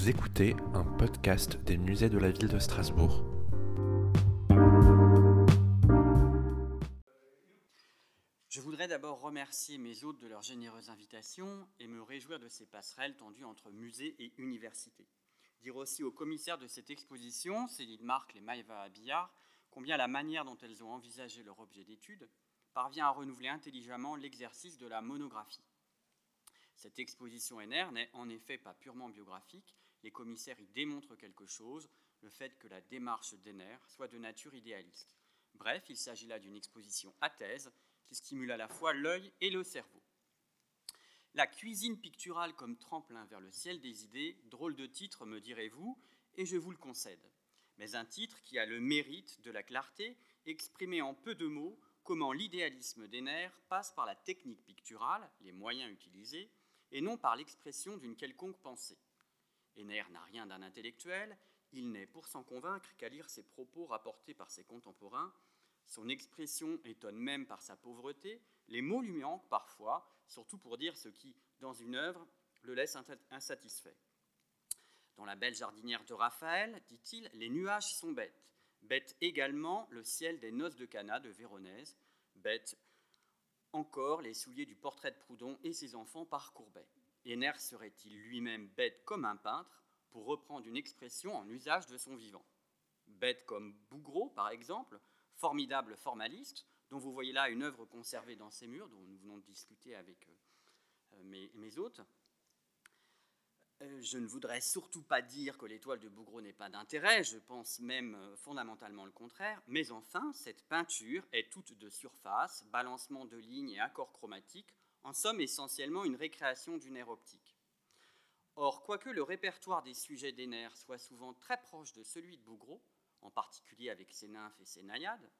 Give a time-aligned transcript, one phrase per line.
[0.00, 3.24] Vous écoutez un podcast des musées de la ville de Strasbourg.
[8.48, 12.64] Je voudrais d'abord remercier mes hôtes de leur généreuse invitation et me réjouir de ces
[12.64, 15.08] passerelles tendues entre musées et universités.
[15.62, 19.34] Dire aussi aux commissaires de cette exposition, Céline Marc et Maïva Abillard,
[19.72, 22.30] combien la manière dont elles ont envisagé leur objet d'étude
[22.72, 25.66] parvient à renouveler intelligemment l'exercice de la monographie.
[26.76, 31.88] Cette exposition NR n'est en effet pas purement biographique, les commissaires y démontrent quelque chose,
[32.20, 35.14] le fait que la démarche d'Ener soit de nature idéaliste.
[35.54, 37.72] Bref, il s'agit là d'une exposition à thèse
[38.06, 40.02] qui stimule à la fois l'œil et le cerveau.
[41.34, 46.00] La cuisine picturale comme tremplin vers le ciel des idées, drôle de titre, me direz-vous,
[46.34, 47.30] et je vous le concède.
[47.76, 51.78] Mais un titre qui a le mérite de la clarté, exprimé en peu de mots
[52.02, 56.50] comment l'idéalisme d'Ener passe par la technique picturale, les moyens utilisés,
[56.90, 58.98] et non par l'expression d'une quelconque pensée.
[59.78, 61.38] Henner n'a rien d'un intellectuel,
[61.72, 65.32] il n'est pour s'en convaincre qu'à lire ses propos rapportés par ses contemporains.
[65.86, 70.96] Son expression étonne même par sa pauvreté, les mots lui manquent parfois, surtout pour dire
[70.96, 72.26] ce qui, dans une œuvre,
[72.62, 72.96] le laisse
[73.30, 73.96] insatisfait.
[75.16, 78.44] Dans la belle jardinière de Raphaël, dit-il, les nuages sont bêtes,
[78.82, 81.96] bêtes également le ciel des noces de Cana de Véronèse,
[82.34, 82.76] bêtes
[83.72, 86.86] encore les souliers du portrait de Proudhon et ses enfants par Courbet.
[87.28, 92.16] Henner serait-il lui-même bête comme un peintre, pour reprendre une expression en usage de son
[92.16, 92.44] vivant?
[93.06, 94.98] Bête comme Bougreau, par exemple,
[95.34, 99.36] formidable formaliste, dont vous voyez là une œuvre conservée dans ses murs, dont nous venons
[99.36, 100.28] de discuter avec
[101.12, 102.00] euh, mes, mes hôtes,
[103.82, 107.38] euh, je ne voudrais surtout pas dire que l'étoile de Bougreau n'est pas d'intérêt, je
[107.38, 113.24] pense même euh, fondamentalement le contraire, mais enfin, cette peinture est toute de surface, balancement
[113.24, 117.56] de lignes et accords chromatiques, en somme essentiellement une récréation du nerf optique.
[118.56, 122.42] Or, quoique le répertoire des sujets des nerfs soit souvent très proche de celui de
[122.42, 122.82] Bougreau,
[123.20, 125.30] en particulier avec ses nymphes et ses naïades,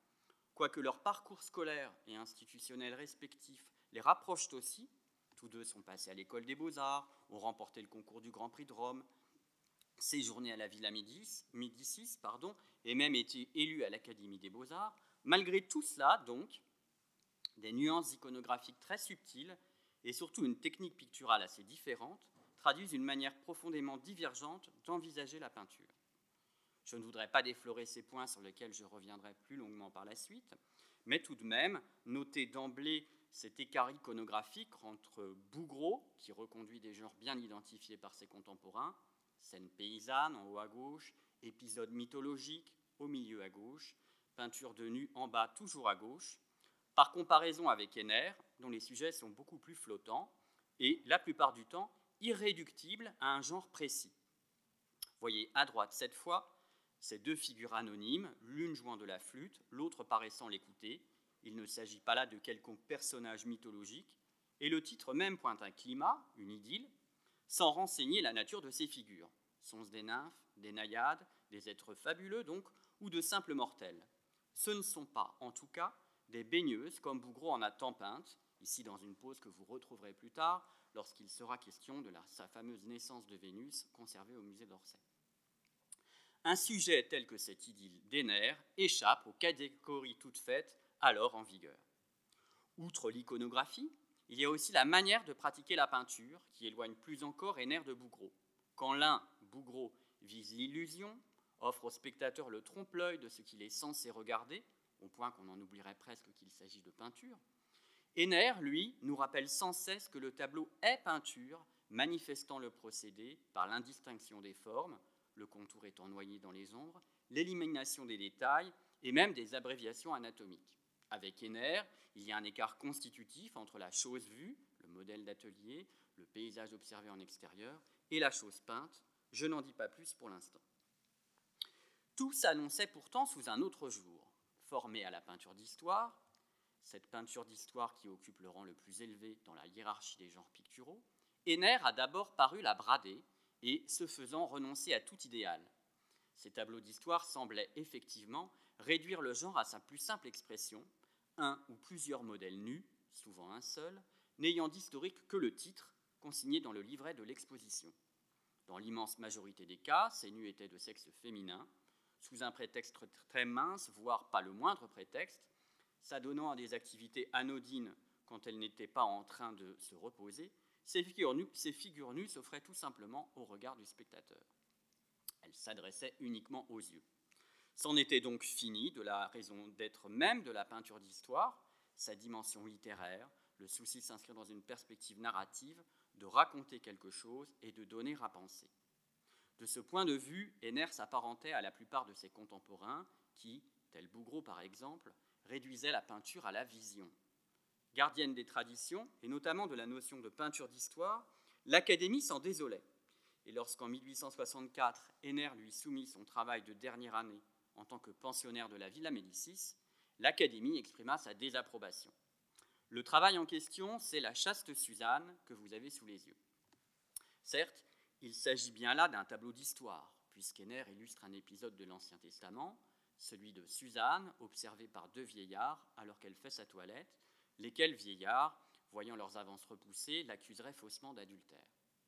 [0.54, 4.88] quoique leur parcours scolaire et institutionnel respectif les rapprochent aussi,
[5.36, 8.66] tous deux sont passés à l'école des beaux-arts, ont remporté le concours du Grand Prix
[8.66, 9.04] de Rome,
[9.98, 12.18] séjourné à la Villa Médicis,
[12.84, 14.98] et même été élus à l'Académie des beaux-arts.
[15.24, 16.62] Malgré tout cela, donc,
[17.58, 19.56] des nuances iconographiques très subtiles
[20.04, 22.20] et surtout une technique picturale assez différente
[22.58, 25.88] traduisent une manière profondément divergente d'envisager la peinture.
[26.84, 30.16] Je ne voudrais pas déflorer ces points sur lesquels je reviendrai plus longuement par la
[30.16, 30.54] suite,
[31.06, 37.14] mais tout de même, noter d'emblée cet écart iconographique entre Bougreau, qui reconduit des genres
[37.20, 38.96] bien identifiés par ses contemporains,
[39.40, 43.94] scène paysanne en haut à gauche, épisode mythologique au milieu à gauche,
[44.36, 46.38] peinture de nu en bas toujours à gauche,
[46.98, 50.34] par comparaison avec Henner, dont les sujets sont beaucoup plus flottants
[50.80, 54.12] et, la plupart du temps, irréductibles à un genre précis.
[55.20, 56.58] Voyez à droite cette fois
[56.98, 61.00] ces deux figures anonymes, l'une jouant de la flûte, l'autre paraissant l'écouter,
[61.44, 64.12] il ne s'agit pas là de quelconque personnage mythologique,
[64.58, 66.90] et le titre même pointe un climat, une idylle,
[67.46, 69.30] sans renseigner la nature de ces figures.
[69.62, 72.64] Sont-ce des nymphes, des naïades, des êtres fabuleux donc,
[72.98, 74.04] ou de simples mortels?
[74.56, 75.96] Ce ne sont pas, en tout cas,
[76.28, 80.12] des baigneuses comme Bougreau en a tant peintes, ici dans une pose que vous retrouverez
[80.12, 84.98] plus tard, lorsqu'il sera question de sa fameuse naissance de Vénus conservée au musée d'Orsay.
[86.44, 91.78] Un sujet tel que cette idylle d'Ener échappe aux catégories toutes faites alors en vigueur.
[92.78, 93.92] Outre l'iconographie,
[94.28, 97.80] il y a aussi la manière de pratiquer la peinture qui éloigne plus encore Henner
[97.84, 98.32] de Bougreau.
[98.76, 101.18] Quand l'un, Bougreau, vise l'illusion,
[101.60, 104.62] offre au spectateur le trompe-l'œil de ce qu'il est censé regarder,
[105.00, 107.38] au point qu'on en oublierait presque qu'il s'agit de peinture,
[108.16, 113.66] Henner, lui, nous rappelle sans cesse que le tableau est peinture, manifestant le procédé par
[113.66, 114.98] l'indistinction des formes,
[115.34, 117.00] le contour étant noyé dans les ombres,
[117.30, 118.72] l'élimination des détails
[119.02, 120.74] et même des abréviations anatomiques.
[121.10, 121.82] Avec Henner,
[122.16, 125.86] il y a un écart constitutif entre la chose vue, le modèle d'atelier,
[126.16, 127.80] le paysage observé en extérieur,
[128.10, 129.02] et la chose peinte.
[129.30, 130.60] Je n'en dis pas plus pour l'instant.
[132.16, 134.27] Tout s'annonçait pourtant sous un autre jour.
[134.68, 136.22] Formé à la peinture d'histoire,
[136.82, 140.50] cette peinture d'histoire qui occupe le rang le plus élevé dans la hiérarchie des genres
[140.50, 141.02] picturaux,
[141.46, 143.24] Henner a d'abord paru la brader
[143.62, 145.66] et, ce faisant, renoncer à tout idéal.
[146.34, 150.86] Ces tableaux d'histoire semblaient effectivement réduire le genre à sa plus simple expression,
[151.38, 154.02] un ou plusieurs modèles nus, souvent un seul,
[154.36, 157.90] n'ayant d'historique que le titre consigné dans le livret de l'exposition.
[158.66, 161.66] Dans l'immense majorité des cas, ces nus étaient de sexe féminin,
[162.20, 162.96] sous un prétexte
[163.28, 165.42] très mince, voire pas le moindre prétexte,
[166.00, 167.94] s'adonnant à des activités anodines
[168.26, 170.52] quand elles n'étaient pas en train de se reposer,
[170.84, 174.42] ces figures, nues, s'offraient tout simplement au regard du spectateur.
[175.42, 177.02] Elles s'adressaient uniquement aux yeux.
[177.74, 181.62] C'en était donc fini de la raison d'être même de la peinture d'histoire,
[181.94, 183.28] sa dimension littéraire,
[183.58, 188.16] le souci de s'inscrire dans une perspective narrative, de raconter quelque chose et de donner
[188.22, 188.70] à penser.
[189.60, 193.06] De ce point de vue, Henner s'apparentait à la plupart de ses contemporains
[193.36, 195.12] qui, tel Bougreau par exemple,
[195.46, 197.10] réduisaient la peinture à la vision.
[197.94, 201.26] Gardienne des traditions, et notamment de la notion de peinture d'histoire,
[201.66, 202.84] l'Académie s'en désolait.
[203.46, 207.42] Et lorsqu'en 1864, Henner lui soumit son travail de dernière année
[207.76, 209.74] en tant que pensionnaire de la Villa Médicis,
[210.18, 212.12] l'Académie exprima sa désapprobation.
[212.90, 216.36] Le travail en question, c'est la chaste Suzanne que vous avez sous les yeux.
[217.42, 217.87] Certes,
[218.20, 222.80] il s'agit bien là d'un tableau d'histoire, puisqu'Henner illustre un épisode de l'Ancien Testament,
[223.18, 227.20] celui de Suzanne, observé par deux vieillards alors qu'elle fait sa toilette,
[227.58, 228.60] lesquels vieillards,
[228.92, 231.66] voyant leurs avances repoussées, l'accuseraient faussement d'adultère.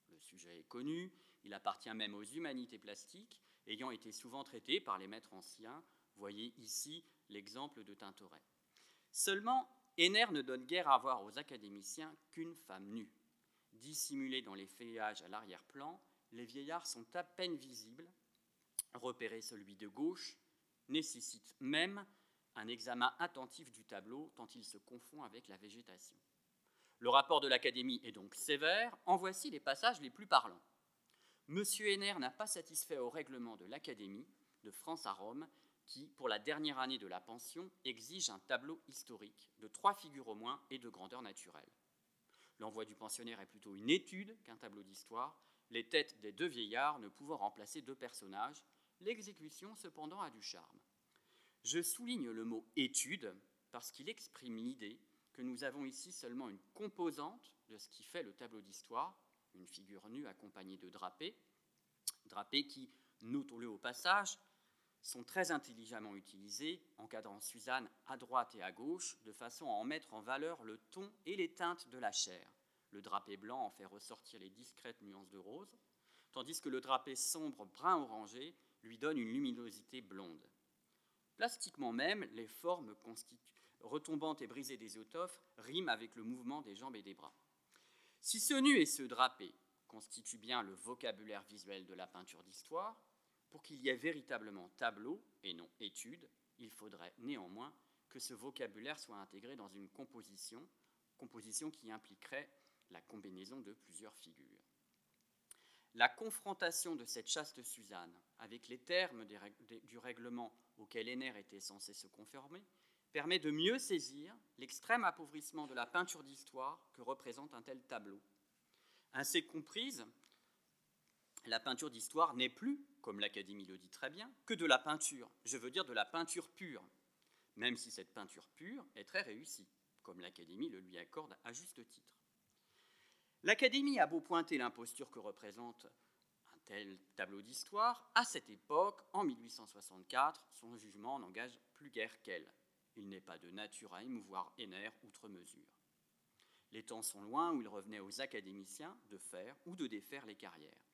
[0.09, 1.13] Le sujet est connu,
[1.45, 5.85] il appartient même aux humanités plastiques, ayant été souvent traité par les maîtres anciens.
[6.17, 8.43] Voyez ici l'exemple de Tintoret.
[9.11, 13.11] Seulement, Henner ne donne guère à voir aux académiciens qu'une femme nue.
[13.81, 16.01] Dissimulée dans les feuillages à l'arrière-plan,
[16.33, 18.07] les vieillards sont à peine visibles.
[18.95, 20.37] Repérer celui de gauche
[20.89, 22.05] nécessite même
[22.57, 26.17] un examen attentif du tableau tant il se confond avec la végétation.
[26.99, 28.95] Le rapport de l'Académie est donc sévère.
[29.07, 30.61] En voici les passages les plus parlants.
[31.49, 31.63] M.
[31.81, 34.29] Henner n'a pas satisfait au règlement de l'Académie
[34.63, 35.49] de France à Rome,
[35.87, 40.29] qui, pour la dernière année de la pension, exige un tableau historique de trois figures
[40.29, 41.73] au moins et de grandeur naturelle.
[42.61, 45.41] L'envoi du pensionnaire est plutôt une étude qu'un tableau d'histoire,
[45.71, 48.63] les têtes des deux vieillards ne pouvant remplacer deux personnages,
[49.01, 50.79] l'exécution cependant a du charme.
[51.65, 53.35] Je souligne le mot étude
[53.71, 55.01] parce qu'il exprime l'idée
[55.33, 59.19] que nous avons ici seulement une composante de ce qui fait le tableau d'histoire,
[59.55, 61.35] une figure nue accompagnée de drapés,
[62.27, 62.91] drapés qui,
[63.23, 64.39] notons-le au passage,
[65.03, 69.85] sont très intelligemment utilisés, encadrant Suzanne à droite et à gauche, de façon à en
[69.85, 72.51] mettre en valeur le ton et les teintes de la chair.
[72.91, 75.79] Le drapé blanc en fait ressortir les discrètes nuances de rose,
[76.33, 80.49] tandis que le drapé sombre brun orangé lui donne une luminosité blonde.
[81.37, 82.95] Plastiquement même, les formes
[83.81, 87.35] retombantes et brisées des étoffes riment avec le mouvement des jambes et des bras.
[88.21, 89.55] Si ce nu et ce drapé
[89.89, 93.01] constituent bien le vocabulaire visuel de la peinture d'histoire,
[93.51, 97.75] pour qu'il y ait véritablement tableau et non étude, il faudrait néanmoins
[98.09, 100.67] que ce vocabulaire soit intégré dans une composition,
[101.17, 102.51] composition qui impliquerait
[102.91, 104.65] la combinaison de plusieurs figures.
[105.95, 111.95] La confrontation de cette chaste Suzanne avec les termes du règlement auquel Henner était censé
[111.95, 112.65] se conformer
[113.13, 118.21] permet de mieux saisir l'extrême appauvrissement de la peinture d'histoire que représente un tel tableau.
[119.13, 120.07] Ainsi comprise,
[121.45, 125.31] la peinture d'histoire n'est plus, comme l'Académie le dit très bien, que de la peinture,
[125.45, 126.85] je veux dire de la peinture pure,
[127.57, 129.69] même si cette peinture pure est très réussie,
[130.03, 132.21] comme l'Académie le lui accorde à juste titre.
[133.43, 135.87] L'Académie a beau pointer l'imposture que représente
[136.53, 142.53] un tel tableau d'histoire, à cette époque, en 1864, son jugement n'engage plus guère qu'elle.
[142.97, 145.69] Il n'est pas de nature à émouvoir Henner outre mesure.
[146.73, 150.37] Les temps sont loin où il revenait aux académiciens de faire ou de défaire les
[150.37, 150.90] carrières.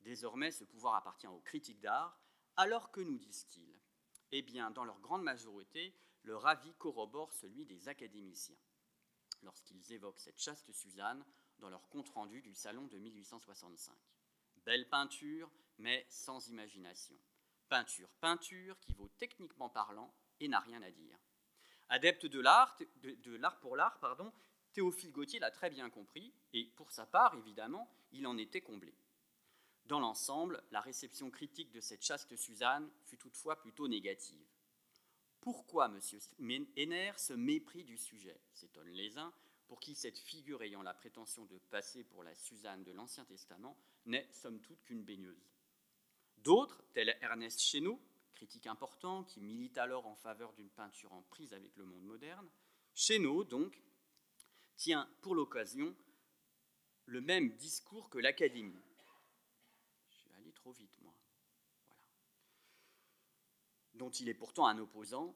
[0.00, 2.18] Désormais, ce pouvoir appartient aux critiques d'art,
[2.56, 3.78] alors que nous disent-ils
[4.32, 8.58] Eh bien, dans leur grande majorité, leur avis corrobore celui des académiciens,
[9.42, 11.24] lorsqu'ils évoquent cette chaste Suzanne
[11.58, 13.94] dans leur compte-rendu du salon de 1865.
[14.64, 17.16] Belle peinture, mais sans imagination.
[17.68, 21.18] Peinture, peinture, qui vaut techniquement parlant et n'a rien à dire.
[21.88, 24.32] Adepte de l'art, de, l'art pour l'art, pardon,
[24.72, 28.94] Théophile Gautier l'a très bien compris, et pour sa part, évidemment, il en était comblé.
[29.86, 34.46] Dans l'ensemble, la réception critique de cette chaste Suzanne fut toutefois plutôt négative.
[35.40, 36.68] Pourquoi M.
[36.76, 39.32] Henner ce mépris du sujet s'étonnent les uns,
[39.66, 43.76] pour qui cette figure ayant la prétention de passer pour la Suzanne de l'Ancien Testament
[44.04, 45.48] n'est somme toute qu'une baigneuse?
[46.38, 48.00] D'autres, tels Ernest Chéneau,
[48.34, 52.48] critique important qui milite alors en faveur d'une peinture en prise avec le monde moderne,
[52.94, 53.80] Chéneau, donc,
[54.76, 55.94] tient pour l'occasion
[57.06, 58.82] le même discours que l'Académie.
[60.60, 61.14] Trop vite, moi.
[61.86, 62.02] Voilà.
[63.94, 65.34] Dont il est pourtant un opposant.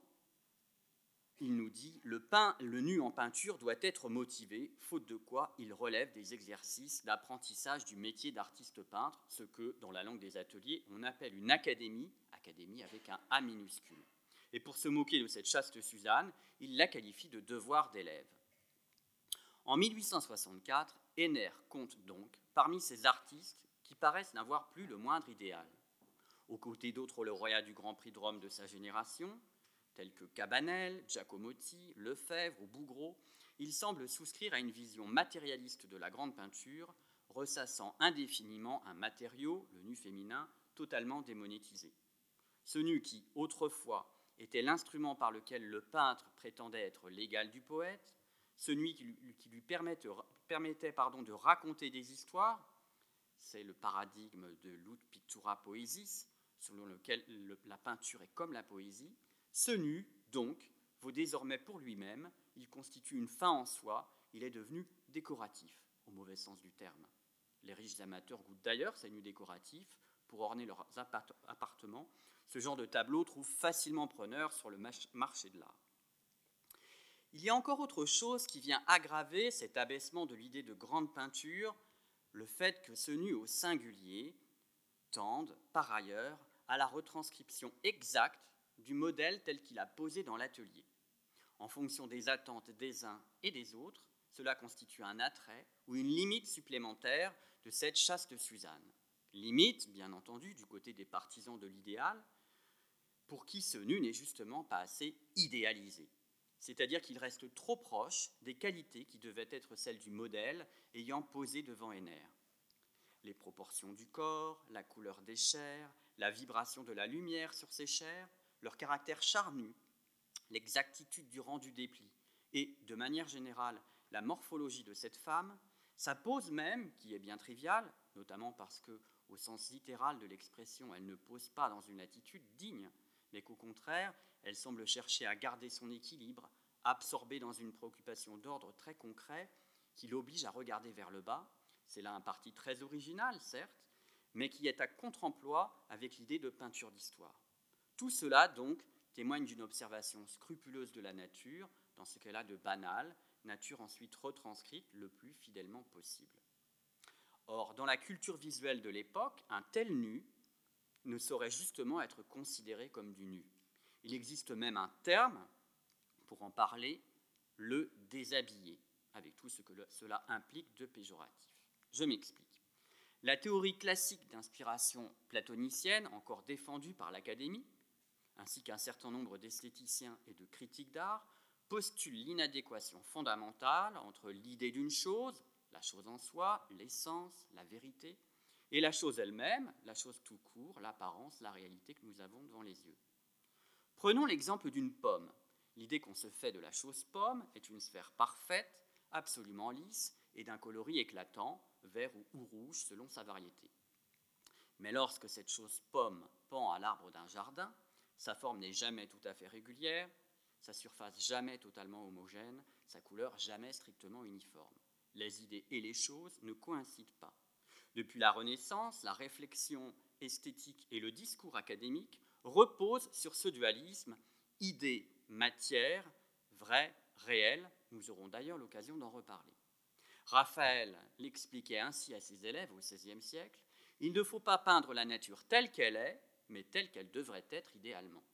[1.41, 2.23] Il nous dit le,
[2.61, 7.85] le nu en peinture doit être motivé, faute de quoi il relève des exercices d'apprentissage
[7.85, 12.13] du métier d'artiste peintre, ce que, dans la langue des ateliers, on appelle une académie,
[12.33, 14.05] académie avec un A minuscule.
[14.53, 18.27] Et pour se moquer de cette chaste Suzanne, il la qualifie de devoir d'élève.
[19.65, 25.67] En 1864, Henner compte donc parmi ces artistes qui paraissent n'avoir plus le moindre idéal.
[26.49, 29.39] Aux côtés d'autres lauréats du Grand Prix de Rome de sa génération,
[29.95, 33.17] tels que Cabanel, Giacomotti, Lefebvre ou Bougreau,
[33.59, 36.93] il semble souscrire à une vision matérialiste de la grande peinture,
[37.29, 41.95] ressassant indéfiniment un matériau, le nu féminin, totalement démonétisé.
[42.65, 48.17] Ce nu qui, autrefois, était l'instrument par lequel le peintre prétendait être l'égal du poète,
[48.57, 49.05] ce nu qui
[49.49, 52.74] lui, permettait, de raconter des histoires,
[53.45, 57.23] c'est le paradigme de l'ut pictura poesis, selon lequel
[57.67, 59.15] la peinture est comme la poésie,
[59.53, 64.51] ce nu, donc, vaut désormais pour lui-même, il constitue une fin en soi, il est
[64.51, 65.73] devenu décoratif,
[66.07, 67.07] au mauvais sens du terme.
[67.63, 69.95] Les riches amateurs goûtent d'ailleurs ces nus décoratifs
[70.27, 70.87] pour orner leurs
[71.47, 72.11] appartements.
[72.49, 74.79] Ce genre de tableau trouve facilement preneur sur le
[75.13, 75.79] marché de l'art.
[77.33, 81.13] Il y a encore autre chose qui vient aggraver cet abaissement de l'idée de grande
[81.13, 81.75] peinture,
[82.35, 84.37] le fait que ce nu au singulier
[85.13, 88.41] tende, par ailleurs, à la retranscription exacte
[88.79, 90.85] du modèle tel qu'il a posé dans l'atelier.
[91.59, 96.09] En fonction des attentes des uns et des autres, cela constitue un attrait ou une
[96.09, 97.33] limite supplémentaire
[97.65, 98.93] de cette chaste Suzanne.
[99.33, 102.21] Limite, bien entendu, du côté des partisans de l'idéal,
[103.29, 106.09] pour qui ce nu n'est justement pas assez idéalisé.
[106.65, 111.63] C'est-à-dire qu'il reste trop proche des qualités qui devaient être celles du modèle ayant posé
[111.63, 112.27] devant Henner.
[113.23, 117.87] Les proportions du corps, la couleur des chairs, la vibration de la lumière sur ces
[117.87, 118.31] chairs,
[118.63, 119.75] leur caractère charnu,
[120.49, 122.15] l'exactitude du rendu des plis
[122.55, 123.79] et, de manière générale,
[124.11, 125.59] la morphologie de cette femme,
[125.99, 130.95] ça pose même, qui est bien trivial, notamment parce que, au sens littéral de l'expression,
[130.95, 132.91] elle ne pose pas dans une attitude digne,
[133.35, 134.15] mais qu'au contraire,
[134.45, 136.51] elle semble chercher à garder son équilibre,
[136.85, 139.51] absorbée dans une préoccupation d'ordre très concret
[139.95, 141.51] qui l'oblige à regarder vers le bas.
[141.87, 143.85] C'est là un parti très original, certes,
[144.35, 147.41] mais qui est à contre-emploi avec l'idée de peinture d'histoire.
[147.97, 152.57] Tout cela, donc, témoigne d'une observation scrupuleuse de la nature, dans ce qu'elle a de
[152.57, 156.39] banal, nature ensuite retranscrite le plus fidèlement possible.
[157.47, 160.27] Or, dans la culture visuelle de l'époque, un tel nu
[161.05, 163.45] ne saurait justement être considéré comme du nu.
[164.05, 165.45] Il existe même un terme
[166.27, 167.03] pour en parler,
[167.57, 168.79] le déshabillé,
[169.15, 171.51] avec tout ce que cela implique de péjoratif.
[171.93, 172.63] Je m'explique.
[173.23, 177.65] La théorie classique d'inspiration platonicienne, encore défendue par l'Académie,
[178.37, 181.27] ainsi qu'un certain nombre d'esthéticiens et de critiques d'art,
[181.69, 185.43] postule l'inadéquation fondamentale entre l'idée d'une chose,
[185.73, 188.19] la chose en soi, l'essence, la vérité,
[188.71, 192.63] et la chose elle-même, la chose tout court, l'apparence, la réalité que nous avons devant
[192.63, 192.97] les yeux.
[193.97, 195.33] Prenons l'exemple d'une pomme.
[195.77, 200.45] L'idée qu'on se fait de la chose pomme est une sphère parfaite, absolument lisse et
[200.45, 203.71] d'un coloris éclatant, vert ou rouge selon sa variété.
[204.79, 207.75] Mais lorsque cette chose pomme pend à l'arbre d'un jardin,
[208.17, 210.09] sa forme n'est jamais tout à fait régulière,
[210.61, 214.79] sa surface jamais totalement homogène, sa couleur jamais strictement uniforme.
[215.15, 217.35] Les idées et les choses ne coïncident pas.
[217.95, 224.17] Depuis la Renaissance, la réflexion esthétique et le discours académique reposent sur ce dualisme
[224.61, 226.09] idée-matière,
[226.59, 227.69] vrai, réel.
[227.91, 229.57] Nous aurons d'ailleurs l'occasion d'en reparler.
[230.27, 233.61] Raphaël l'expliquait ainsi à ses élèves au XVIe siècle,
[234.01, 237.75] il ne faut pas peindre la nature telle qu'elle est, mais telle qu'elle devrait être
[237.77, 238.25] idéalement.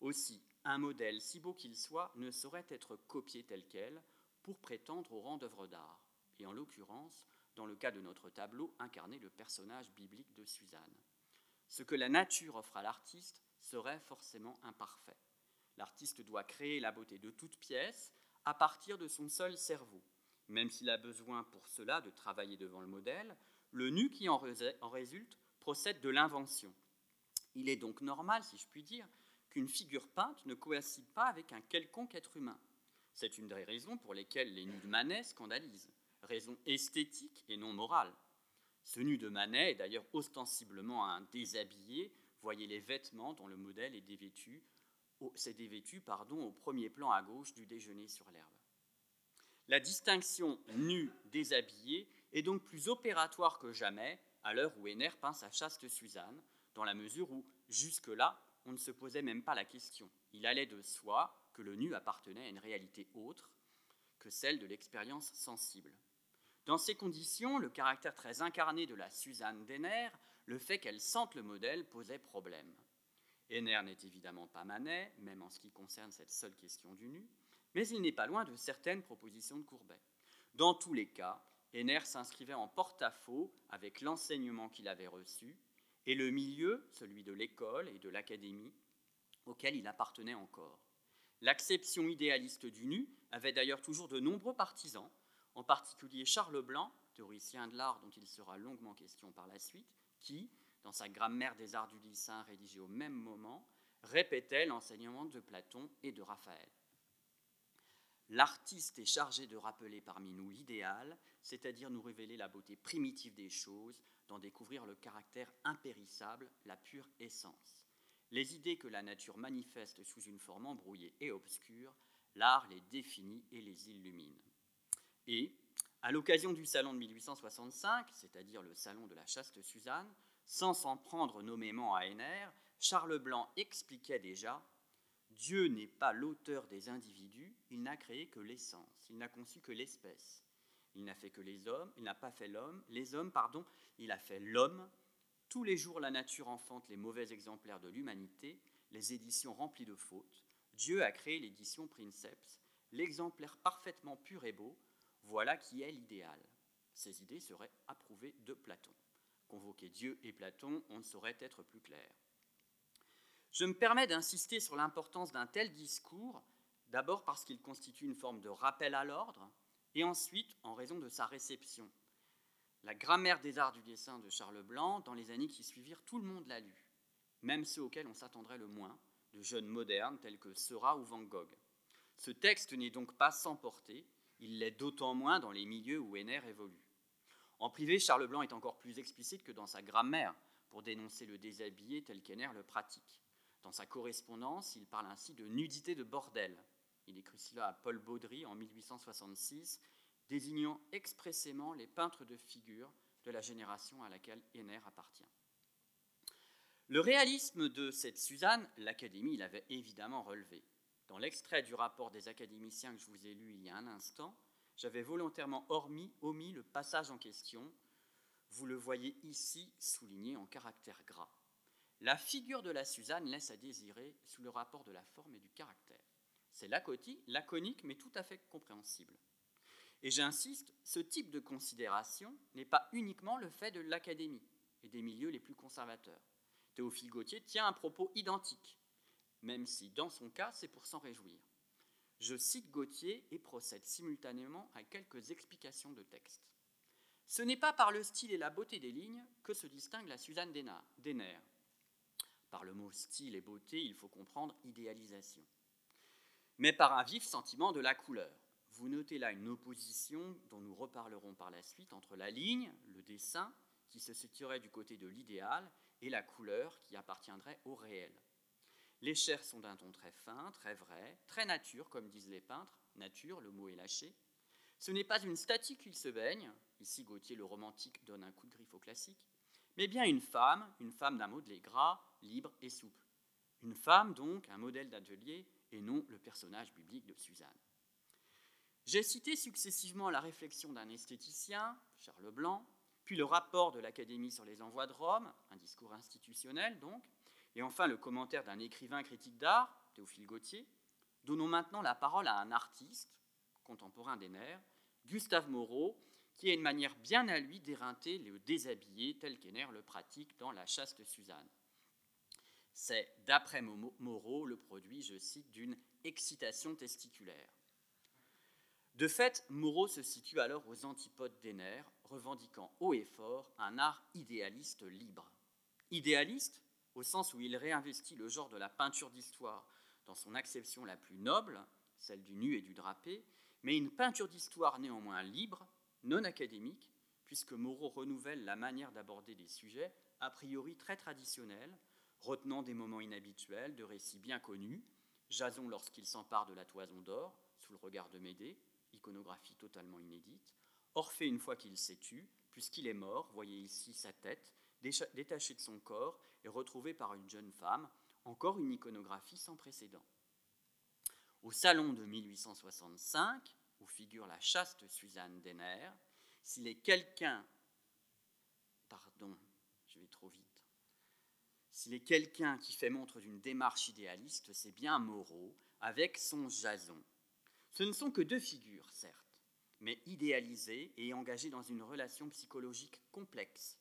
[0.00, 4.02] Aussi, un modèle, si beau qu'il soit, ne saurait être copié tel quel
[4.42, 6.02] pour prétendre au rang d'œuvre d'art,
[6.38, 7.26] et en l'occurrence,
[7.56, 10.98] dans le cas de notre tableau, incarner le personnage biblique de Suzanne.
[11.74, 15.18] Ce que la nature offre à l'artiste serait forcément imparfait.
[15.76, 18.12] L'artiste doit créer la beauté de toute pièce
[18.44, 20.00] à partir de son seul cerveau.
[20.46, 23.36] Même s'il a besoin pour cela de travailler devant le modèle,
[23.72, 26.72] le nu qui en résulte procède de l'invention.
[27.56, 29.08] Il est donc normal, si je puis dire,
[29.50, 32.60] qu'une figure peinte ne coïncide pas avec un quelconque être humain.
[33.14, 35.90] C'est une des raisons pour lesquelles les nus de Manet scandalisent,
[36.22, 38.14] raison esthétique et non morale.
[38.84, 42.12] Ce nu de Manet est d'ailleurs ostensiblement un déshabillé,
[42.42, 44.62] voyez les vêtements dont le modèle est dévêtu,
[45.34, 48.50] c'est dévêtu pardon, au premier plan à gauche du déjeuner sur l'herbe.
[49.68, 55.50] La distinction nu-déshabillé est donc plus opératoire que jamais à l'heure où Henner peint sa
[55.50, 56.42] chaste Suzanne,
[56.74, 60.10] dans la mesure où, jusque-là, on ne se posait même pas la question.
[60.32, 63.50] Il allait de soi que le nu appartenait à une réalité autre
[64.18, 65.92] que celle de l'expérience sensible.
[66.66, 70.08] Dans ces conditions, le caractère très incarné de la Suzanne d'Henner,
[70.46, 72.74] le fait qu'elle sente le modèle, posait problème.
[73.50, 77.28] Henner n'est évidemment pas Manet, même en ce qui concerne cette seule question du nu,
[77.74, 80.00] mais il n'est pas loin de certaines propositions de Courbet.
[80.54, 81.44] Dans tous les cas,
[81.74, 85.56] Henner s'inscrivait en porte-à-faux avec l'enseignement qu'il avait reçu
[86.06, 88.72] et le milieu, celui de l'école et de l'académie,
[89.44, 90.80] auquel il appartenait encore.
[91.40, 95.10] L'acception idéaliste du nu avait d'ailleurs toujours de nombreux partisans,
[95.54, 99.94] en particulier Charles Blanc, théoricien de l'art dont il sera longuement question par la suite,
[100.20, 100.50] qui,
[100.82, 103.66] dans sa grammaire des arts du lycéen rédigée au même moment,
[104.02, 106.68] répétait l'enseignement de Platon et de Raphaël.
[108.30, 113.50] L'artiste est chargé de rappeler parmi nous l'idéal, c'est-à-dire nous révéler la beauté primitive des
[113.50, 117.78] choses, d'en découvrir le caractère impérissable, la pure essence.
[118.30, 121.94] Les idées que la nature manifeste sous une forme embrouillée et obscure,
[122.34, 124.40] l'art les définit et les illumine.
[125.26, 125.52] Et,
[126.02, 130.12] à l'occasion du salon de 1865, c'est-à-dire le salon de la chaste Suzanne,
[130.46, 132.46] sans s'en prendre nommément à Henner,
[132.78, 134.62] Charles Blanc expliquait déjà
[135.30, 139.72] Dieu n'est pas l'auteur des individus, il n'a créé que l'essence, il n'a conçu que
[139.72, 140.44] l'espèce.
[140.94, 143.64] Il n'a fait que les hommes, il n'a pas fait l'homme, les hommes, pardon,
[143.98, 144.88] il a fait l'homme.
[145.48, 148.60] Tous les jours, la nature enfante les mauvais exemplaires de l'humanité,
[148.92, 150.44] les éditions remplies de fautes.
[150.74, 152.60] Dieu a créé l'édition Princeps,
[152.92, 154.76] l'exemplaire parfaitement pur et beau.
[155.24, 156.38] Voilà qui est l'idéal.
[156.94, 158.94] Ces idées seraient approuvées de Platon.
[159.48, 162.14] Convoquer Dieu et Platon, on ne saurait être plus clair.
[163.50, 166.42] Je me permets d'insister sur l'importance d'un tel discours,
[166.88, 169.50] d'abord parce qu'il constitue une forme de rappel à l'ordre,
[169.94, 171.88] et ensuite en raison de sa réception.
[172.82, 176.18] La grammaire des arts du dessin de Charles Blanc, dans les années qui suivirent, tout
[176.18, 176.86] le monde l'a lu,
[177.42, 178.98] même ceux auxquels on s'attendrait le moins,
[179.32, 181.56] de jeunes modernes tels que Seurat ou Van Gogh.
[182.16, 184.06] Ce texte n'est donc pas sans portée,
[184.44, 186.84] il l'est d'autant moins dans les milieux où Henner évolue.
[187.60, 190.34] En privé, Charles Blanc est encore plus explicite que dans sa grammaire
[190.68, 193.22] pour dénoncer le déshabillé tel qu'Henner le pratique.
[193.62, 196.54] Dans sa correspondance, il parle ainsi de nudité de bordel.
[197.06, 199.80] Il écrit cela à Paul Baudry en 1866,
[200.28, 202.92] désignant expressément les peintres de figures
[203.24, 205.24] de la génération à laquelle Henner appartient.
[206.88, 210.62] Le réalisme de cette Suzanne, l'Académie l'avait évidemment relevé.
[211.08, 213.86] Dans l'extrait du rapport des académiciens que je vous ai lu il y a un
[213.86, 214.36] instant,
[214.76, 217.70] j'avais volontairement omis le passage en question.
[218.50, 221.30] Vous le voyez ici souligné en caractère gras.
[222.00, 225.40] La figure de la Suzanne laisse à désirer sous le rapport de la forme et
[225.40, 226.04] du caractère.
[226.52, 229.14] C'est laconique, mais tout à fait compréhensible.
[230.02, 234.46] Et j'insiste, ce type de considération n'est pas uniquement le fait de l'académie
[234.82, 236.20] et des milieux les plus conservateurs.
[236.74, 238.78] Théophile Gautier tient un propos identique,
[239.44, 241.38] même si dans son cas c'est pour s'en réjouir.
[242.18, 246.42] Je cite Gautier et procède simultanément à quelques explications de texte.
[247.26, 250.18] Ce n'est pas par le style et la beauté des lignes que se distingue la
[250.18, 251.38] Suzanne Denner.
[252.50, 255.42] Par le mot style et beauté, il faut comprendre idéalisation.
[256.58, 258.32] Mais par un vif sentiment de la couleur.
[258.72, 263.02] Vous notez là une opposition dont nous reparlerons par la suite entre la ligne, le
[263.02, 263.54] dessin,
[263.88, 268.12] qui se situerait du côté de l'idéal, et la couleur qui appartiendrait au réel.
[269.04, 272.80] Les chairs sont d'un ton très fin, très vrai, très nature, comme disent les peintres.
[272.96, 274.14] Nature, le mot est lâché.
[274.78, 278.46] Ce n'est pas une statue qu'il se baigne, ici Gauthier le romantique donne un coup
[278.46, 279.28] de griffe au classique,
[279.76, 283.06] mais bien une femme, une femme d'un modelé gras, libre et souple.
[283.62, 287.60] Une femme, donc, un modèle d'atelier, et non le personnage biblique de Suzanne.
[288.86, 292.66] J'ai cité successivement la réflexion d'un esthéticien, Charles Blanc,
[293.04, 297.04] puis le rapport de l'Académie sur les envois de Rome, un discours institutionnel donc,
[297.54, 300.66] et enfin le commentaire d'un écrivain critique d'art, Théophile Gautier.
[301.24, 303.16] Donnons maintenant la parole à un artiste,
[303.62, 304.60] contemporain des nerfs,
[305.06, 305.98] Gustave Moreau,
[306.36, 310.52] qui a une manière bien à lui d'éreinter le déshabillé tel qu'Henner le pratique dans
[310.52, 311.48] La chaste Suzanne.
[312.72, 317.48] C'est, d'après Moreau, le produit, je cite, d'une excitation testiculaire.
[318.96, 324.04] De fait, Moreau se situe alors aux antipodes d'Henner, revendiquant haut et fort un art
[324.14, 325.30] idéaliste libre.
[325.90, 326.60] Idéaliste
[326.94, 329.66] au sens où il réinvestit le genre de la peinture d'histoire
[330.06, 331.60] dans son acception la plus noble,
[331.98, 333.24] celle du nu et du drapé,
[333.62, 335.66] mais une peinture d'histoire néanmoins libre,
[336.04, 336.90] non académique,
[337.26, 341.76] puisque Moreau renouvelle la manière d'aborder des sujets a priori très traditionnels,
[342.20, 344.84] retenant des moments inhabituels, de récits bien connus,
[345.30, 348.58] Jason lorsqu'il s'empare de la toison d'or, sous le regard de Médée,
[348.92, 350.54] iconographie totalement inédite,
[350.96, 354.54] Orphée une fois qu'il s'est tu, puisqu'il est mort, voyez ici sa tête,
[355.14, 357.88] détachée de son corps et retrouvée par une jeune femme,
[358.24, 360.04] encore une iconographie sans précédent.
[361.42, 365.90] Au salon de 1865, où figure la chaste Suzanne Denner,
[366.42, 367.46] s'il est quelqu'un,
[368.88, 369.36] pardon,
[369.86, 370.44] je vais trop vite,
[371.72, 377.02] s'il est quelqu'un qui fait montre d'une démarche idéaliste, c'est bien Moreau, avec son Jason.
[377.72, 379.42] Ce ne sont que deux figures, certes,
[379.80, 383.78] mais idéalisé et engagé dans une relation psychologique complexe.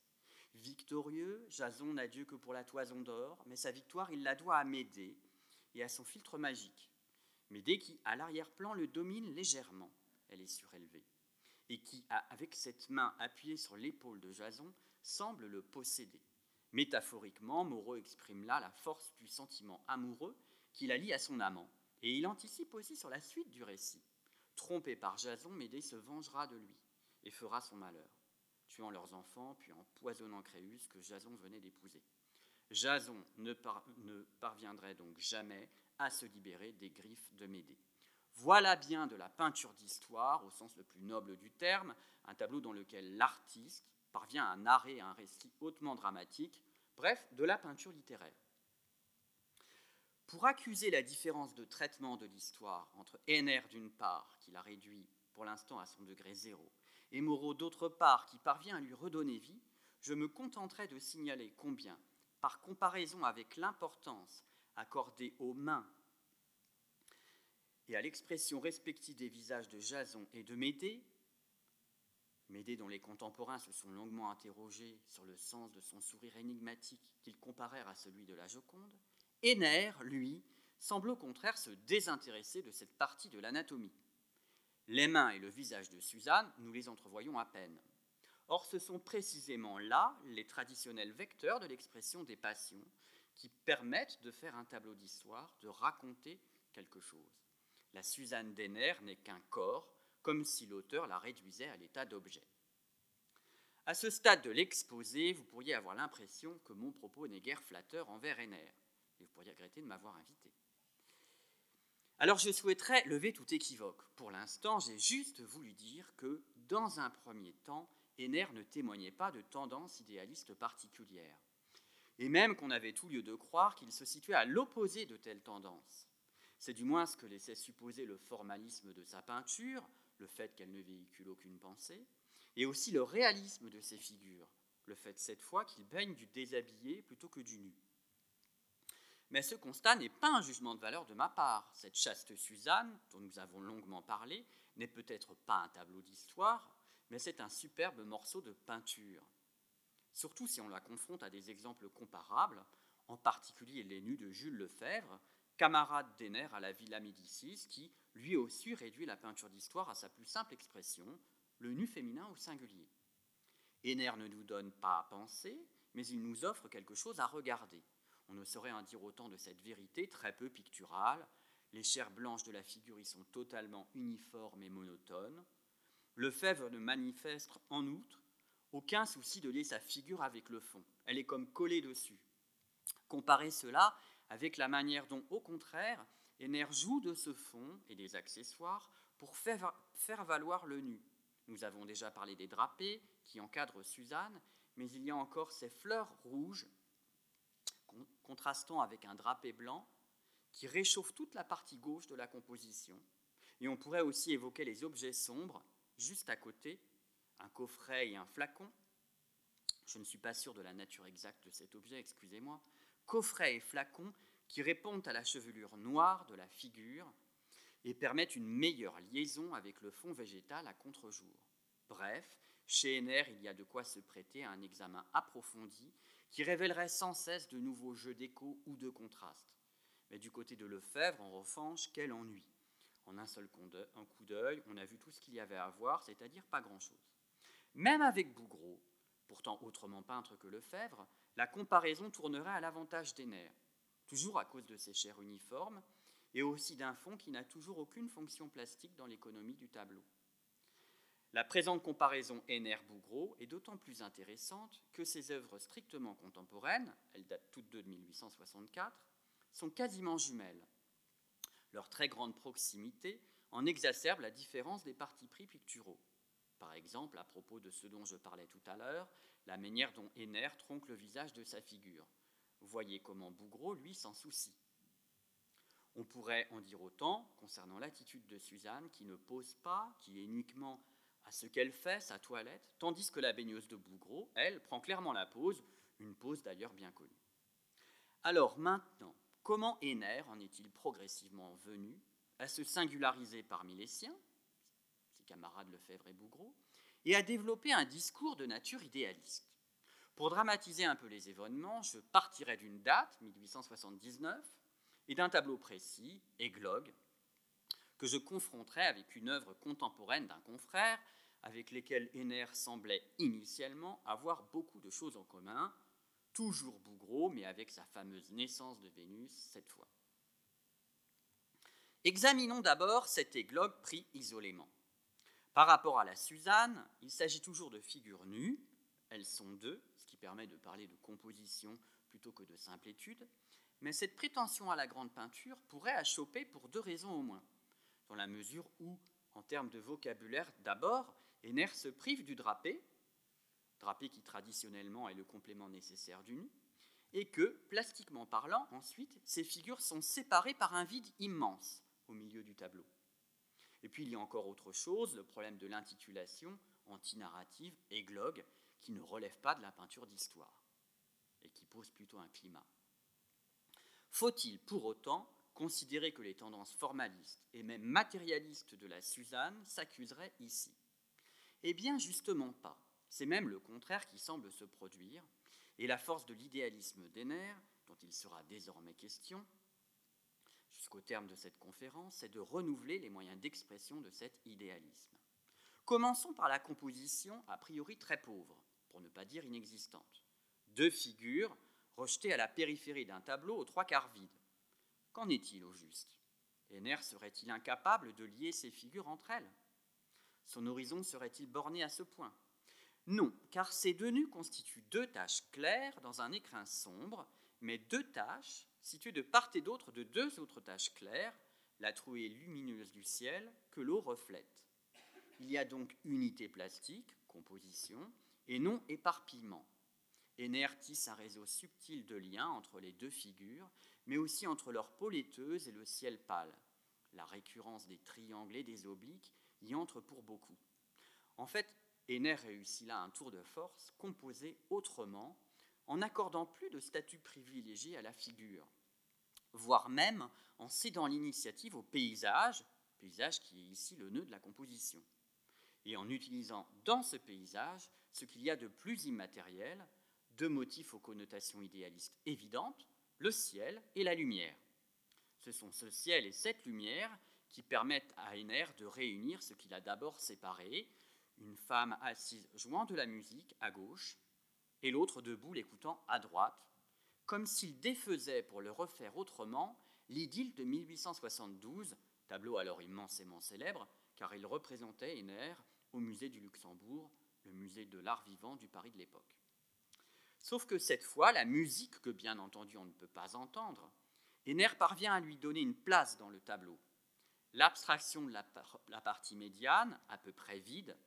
[0.56, 4.58] Victorieux, Jason n'a Dieu que pour la toison d'or, mais sa victoire, il la doit
[4.58, 5.18] à Médée
[5.76, 6.92] et à son filtre magique.
[7.50, 9.92] Médée qui, à l'arrière-plan, le domine légèrement,
[10.30, 11.06] elle est surélevée,
[11.70, 16.22] et qui, avec cette main appuyée sur l'épaule de Jason, semble le posséder.
[16.72, 20.36] Métaphoriquement, Moreau exprime là la force du sentiment amoureux
[20.72, 21.70] qui la lie à son amant,
[22.02, 24.02] et il anticipe aussi sur la suite du récit.
[24.56, 26.76] Trompé par Jason, Médée se vengera de lui
[27.24, 28.10] et fera son malheur,
[28.74, 32.02] tuant leurs enfants, puis empoisonnant Créus que Jason venait d'épouser.
[32.72, 33.54] Jason ne,
[34.40, 37.78] parviendrait donc jamais à se libérer des griffes de Médée.
[38.38, 41.94] Voilà bien de la peinture d'histoire, au sens le plus noble du terme,
[42.26, 46.60] un tableau dans lequel l'artiste parvient à narrer un récit hautement dramatique,
[46.96, 48.34] bref, de la peinture littéraire.
[50.26, 55.08] Pour accuser la différence de traitement de l'histoire entre Henner d'une part, qui la réduit
[55.34, 56.72] pour l'instant à son degré zéro,
[57.14, 59.62] et Moreau d'autre part, qui parvient à lui redonner vie,
[60.02, 61.98] je me contenterai de signaler combien,
[62.42, 64.44] par comparaison avec l'importance
[64.76, 65.88] accordée aux mains
[67.88, 71.04] et à l'expression respective des visages de Jason et de Médée,
[72.50, 77.02] Médée dont les contemporains se sont longuement interrogés sur le sens de son sourire énigmatique
[77.22, 79.00] qu'ils comparèrent à celui de la Joconde,
[79.42, 80.44] Henner, lui,
[80.78, 83.94] semble au contraire se désintéresser de cette partie de l'anatomie.
[84.88, 87.78] Les mains et le visage de Suzanne, nous les entrevoyons à peine.
[88.48, 92.84] Or, ce sont précisément là les traditionnels vecteurs de l'expression des passions
[93.36, 96.40] qui permettent de faire un tableau d'histoire, de raconter
[96.74, 97.40] quelque chose.
[97.94, 102.48] La Suzanne d'Henner n'est qu'un corps, comme si l'auteur la réduisait à l'état d'objet.
[103.86, 108.10] À ce stade de l'exposé, vous pourriez avoir l'impression que mon propos n'est guère flatteur
[108.10, 108.74] envers Henner
[109.24, 110.52] vous pourriez regretter de m'avoir invité.
[112.24, 114.02] Alors je souhaiterais lever tout équivoque.
[114.16, 119.30] Pour l'instant, j'ai juste voulu dire que, dans un premier temps, Henner ne témoignait pas
[119.34, 121.38] de tendance idéaliste particulière,
[122.20, 125.42] et même qu'on avait tout lieu de croire qu'il se situait à l'opposé de telles
[125.42, 126.08] tendances.
[126.60, 129.86] C'est du moins ce que laissait supposer le formalisme de sa peinture,
[130.20, 132.08] le fait qu'elle ne véhicule aucune pensée,
[132.56, 134.48] et aussi le réalisme de ses figures,
[134.86, 137.76] le fait cette fois qu'il baigne du déshabillé plutôt que du nu.
[139.34, 141.68] Mais ce constat n'est pas un jugement de valeur de ma part.
[141.74, 146.78] Cette chaste Suzanne, dont nous avons longuement parlé, n'est peut-être pas un tableau d'histoire,
[147.10, 149.28] mais c'est un superbe morceau de peinture.
[150.14, 152.64] Surtout si on la confronte à des exemples comparables,
[153.08, 155.20] en particulier les nus de Jules Lefebvre,
[155.58, 160.10] camarade d'Henner à la Villa Médicis, qui, lui aussi, réduit la peinture d'histoire à sa
[160.10, 161.20] plus simple expression,
[161.58, 162.88] le nu féminin au singulier.
[163.84, 167.84] Henner ne nous donne pas à penser, mais il nous offre quelque chose à regarder.
[168.28, 171.28] On ne saurait en dire autant de cette vérité très peu picturale.
[171.72, 175.44] Les chairs blanches de la figure y sont totalement uniformes et monotones.
[176.16, 178.22] Le fèvre ne manifeste en outre
[178.72, 180.84] aucun souci de lier sa figure avec le fond.
[181.06, 182.20] Elle est comme collée dessus.
[183.08, 183.96] Comparez cela
[184.30, 186.06] avec la manière dont, au contraire,
[186.40, 191.02] Henner joue de ce fond et des accessoires pour faire valoir le nu.
[191.48, 194.42] Nous avons déjà parlé des drapés qui encadrent Suzanne,
[194.76, 196.66] mais il y a encore ces fleurs rouges
[198.24, 199.88] contrastant avec un drapé blanc
[200.52, 203.00] qui réchauffe toute la partie gauche de la composition.
[203.62, 205.64] Et on pourrait aussi évoquer les objets sombres,
[205.98, 206.80] juste à côté,
[207.40, 208.70] un coffret et un flacon.
[209.86, 212.62] Je ne suis pas sûr de la nature exacte de cet objet, excusez-moi.
[213.06, 214.14] Coffret et flacon
[214.48, 217.12] qui répondent à la chevelure noire de la figure
[217.86, 221.36] et permettent une meilleure liaison avec le fond végétal à contre-jour.
[221.90, 222.26] Bref,
[222.66, 225.92] chez Henner, il y a de quoi se prêter à un examen approfondi
[226.34, 229.54] qui révélerait sans cesse de nouveaux jeux d'écho ou de contraste.
[230.10, 232.44] Mais du côté de Lefebvre, en revanche, quel ennui.
[233.06, 233.70] En un seul coup
[234.22, 237.08] d'œil, on a vu tout ce qu'il y avait à voir, c'est-à-dire pas grand-chose.
[237.76, 238.82] Même avec Bougreau,
[239.28, 243.56] pourtant autrement peintre que Lefebvre, la comparaison tournerait à l'avantage des nerfs,
[244.08, 245.84] toujours à cause de ses chairs uniformes,
[246.34, 250.04] et aussi d'un fond qui n'a toujours aucune fonction plastique dans l'économie du tableau.
[251.34, 257.50] La présente comparaison Henner-Bougreau est d'autant plus intéressante que ces œuvres strictement contemporaines, elles datent
[257.52, 258.96] toutes de 1864,
[259.52, 260.68] sont quasiment jumelles.
[261.72, 263.20] Leur très grande proximité
[263.52, 266.00] en exacerbe la différence des partis pris picturaux.
[266.60, 269.10] Par exemple, à propos de ce dont je parlais tout à l'heure,
[269.48, 272.06] la manière dont Henner tronque le visage de sa figure.
[272.62, 274.56] Voyez comment Bougreau, lui, s'en soucie.
[275.96, 280.24] On pourrait en dire autant concernant l'attitude de Suzanne qui ne pose pas, qui est
[280.24, 280.80] uniquement
[281.26, 285.14] à ce qu'elle fait, sa toilette, tandis que la baigneuse de Bougreau, elle, prend clairement
[285.14, 285.64] la pose,
[286.00, 287.10] une pose d'ailleurs bien connue.
[288.24, 292.00] Alors maintenant, comment Henner en est-il progressivement venu
[292.40, 294.16] à se singulariser parmi les siens,
[295.12, 296.56] ses camarades Lefebvre et Bougreau,
[297.06, 299.50] et a développé un discours de nature idéaliste?
[300.16, 304.46] Pour dramatiser un peu les événements, je partirai d'une date, 1879,
[305.08, 306.94] et d'un tableau précis, Églogue,
[307.98, 311.00] que je confronterai avec une œuvre contemporaine d'un confrère,
[311.44, 315.74] avec lesquels Henner semblait initialement avoir beaucoup de choses en commun,
[316.34, 319.88] toujours Bougreau, mais avec sa fameuse naissance de Vénus cette fois.
[322.06, 324.68] Examinons d'abord cet églogue pris isolément.
[325.54, 328.60] Par rapport à la Suzanne, il s'agit toujours de figures nues,
[329.10, 331.78] elles sont deux, ce qui permet de parler de composition
[332.10, 333.28] plutôt que de simple étude,
[333.82, 337.44] mais cette prétention à la grande peinture pourrait achoper pour deux raisons au moins,
[338.14, 339.00] dans la mesure où,
[339.34, 342.80] en termes de vocabulaire, d'abord, Henner se prive du drapé,
[343.80, 346.52] drapé qui traditionnellement est le complément nécessaire du nu,
[347.14, 352.44] et que, plastiquement parlant, ensuite, ces figures sont séparées par un vide immense au milieu
[352.44, 352.86] du tableau.
[353.82, 358.46] Et puis il y a encore autre chose, le problème de l'intitulation antinarrative, églogue,
[358.82, 360.54] qui ne relève pas de la peinture d'histoire,
[361.42, 362.68] et qui pose plutôt un climat.
[364.12, 370.34] Faut-il pour autant considérer que les tendances formalistes et même matérialistes de la Suzanne s'accuseraient
[370.40, 370.74] ici
[371.64, 372.80] Eh bien justement pas.
[373.10, 375.24] C'est même le contraire qui semble se produire,
[375.78, 377.54] et la force de l'idéalisme d'Henner,
[377.88, 379.46] dont il sera désormais question,
[380.72, 385.16] jusqu'au terme de cette conférence, c'est de renouveler les moyens d'expression de cet idéalisme.
[385.86, 388.58] Commençons par la composition a priori très pauvre,
[388.90, 390.24] pour ne pas dire inexistante.
[390.76, 391.56] Deux figures
[391.96, 394.30] rejetées à la périphérie d'un tableau aux trois quarts vide.
[395.14, 396.10] Qu'en est-il au juste?
[396.72, 399.52] Henner serait-il incapable de lier ces figures entre elles?
[400.46, 402.34] Son horizon serait-il borné à ce point?
[403.06, 407.28] Non, car ces deux nus constituent deux taches claires dans un écrin sombre,
[407.62, 411.38] mais deux taches situées de part et d'autre de deux autres taches claires,
[411.80, 414.60] la trouée lumineuse du ciel, que l'eau reflète.
[415.40, 418.12] Il y a donc unité plastique, composition,
[418.48, 419.66] et non éparpillement.
[420.40, 423.70] Henner tisse un réseau subtil de liens entre les deux figures,
[424.06, 426.54] mais aussi entre leur peau laiteuse et le ciel pâle.
[427.14, 430.58] La récurrence des triangles et des obliques y entre pour beaucoup.
[431.38, 431.74] En fait,
[432.10, 435.40] Henner réussit là un tour de force composé autrement,
[435.88, 438.68] en n'accordant plus de statut privilégié à la figure,
[439.54, 442.64] voire même en cédant l'initiative au paysage,
[443.00, 445.04] paysage qui est ici le nœud de la composition,
[445.86, 449.86] et en utilisant dans ce paysage ce qu'il y a de plus immatériel,
[450.38, 452.88] deux motifs aux connotations idéalistes évidentes,
[453.24, 454.54] le ciel et la lumière.
[455.40, 457.10] Ce sont ce ciel et cette lumière
[457.54, 460.90] qui permettent à Henner de réunir ce qu'il a d'abord séparé,
[461.38, 464.18] une femme assise jouant de la musique à gauche
[464.82, 466.68] et l'autre debout l'écoutant à droite,
[467.26, 471.96] comme s'il défaisait pour le refaire autrement l'idylle de 1872,
[472.28, 475.54] tableau alors immensément célèbre, car il représentait Henner
[475.94, 477.10] au musée du Luxembourg,
[477.46, 479.43] le musée de l'art vivant du Paris de l'époque.
[480.44, 483.90] Sauf que cette fois, la musique, que bien entendu on ne peut pas entendre,
[484.46, 486.78] Henner parvient à lui donner une place dans le tableau.
[487.54, 490.98] L'abstraction de la, partie médiane, à peu près vide,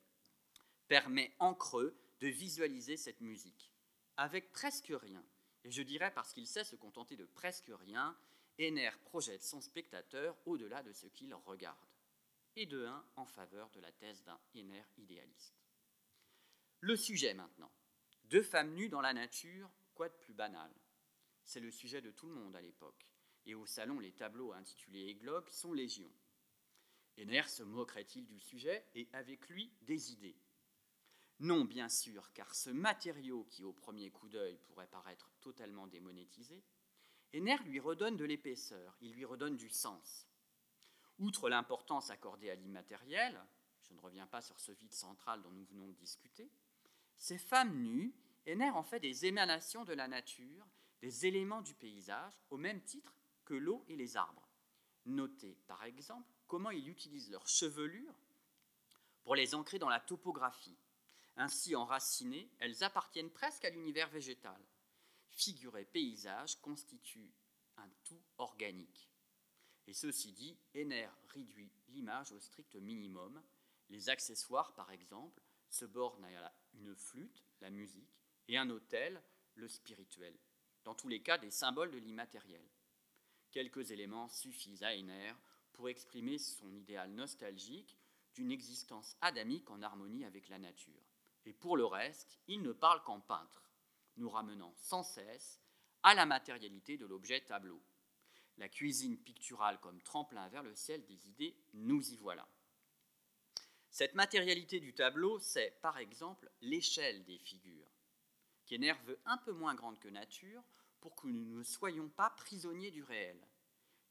[0.87, 3.71] permet en creux de visualiser cette musique,
[4.15, 5.23] avec presque rien.
[5.63, 8.17] Et je dirais parce qu'il sait se contenter de presque rien,
[8.57, 11.77] Henner projette son spectateur au-delà de ce qu'il regarde,
[12.55, 15.61] et de un en faveur de la thèse d'un Henner idéaliste.
[16.79, 17.71] Le sujet maintenant.
[18.29, 20.69] Deux femmes nues dans la nature, quoi de plus banal?
[21.45, 23.07] C'est le sujet de tout le monde à l'époque,
[23.45, 26.11] et au salon les tableaux intitulés Églogue sont légion.
[27.17, 30.35] Henner se moquerait-il du sujet et avec lui des idées?
[31.39, 36.65] Non, bien sûr, car ce matériau qui au premier coup d'œil pourrait paraître totalement démonétisé,
[37.33, 40.27] Henner lui redonne de l'épaisseur, il lui redonne du sens.
[41.17, 43.41] Outre l'importance accordée à l'immatériel,
[43.83, 46.51] je ne reviens pas sur ce vide central dont nous venons de discuter,
[47.17, 48.13] ces femmes nues,
[48.45, 50.65] Henner en fait des émanations de la nature,
[51.01, 54.49] des éléments du paysage, au même titre que l'eau et les arbres.
[55.05, 58.15] Notez par exemple comment il utilise leur chevelure
[59.23, 60.77] pour les ancrer dans la topographie,
[61.35, 64.59] ainsi enracinées, elles appartiennent presque à l'univers végétal.
[65.29, 67.33] Figure et paysage constituent
[67.75, 69.09] un tout organique.
[69.85, 73.43] Et ceci dit, Henner réduit l'image au strict minimum.
[73.89, 79.21] Les accessoires, par exemple, se bornent à une flûte, la musique, et un autel,
[79.55, 80.37] le spirituel.
[80.83, 82.65] Dans tous les cas, des symboles de l'immatériel.
[83.51, 85.33] Quelques éléments suffisent à Henner
[85.73, 87.97] pour exprimer son idéal nostalgique
[88.33, 91.03] d'une existence adamique en harmonie avec la nature.
[91.45, 93.69] Et pour le reste, il ne parle qu'en peintre,
[94.17, 95.61] nous ramenant sans cesse
[96.03, 97.81] à la matérialité de l'objet tableau.
[98.57, 102.47] La cuisine picturale comme tremplin vers le ciel des idées, nous y voilà.
[103.97, 107.91] Cette matérialité du tableau, c'est par exemple l'échelle des figures,
[108.63, 110.63] qui nerveux un peu moins grande que nature
[111.01, 113.41] pour que nous ne soyons pas prisonniers du réel.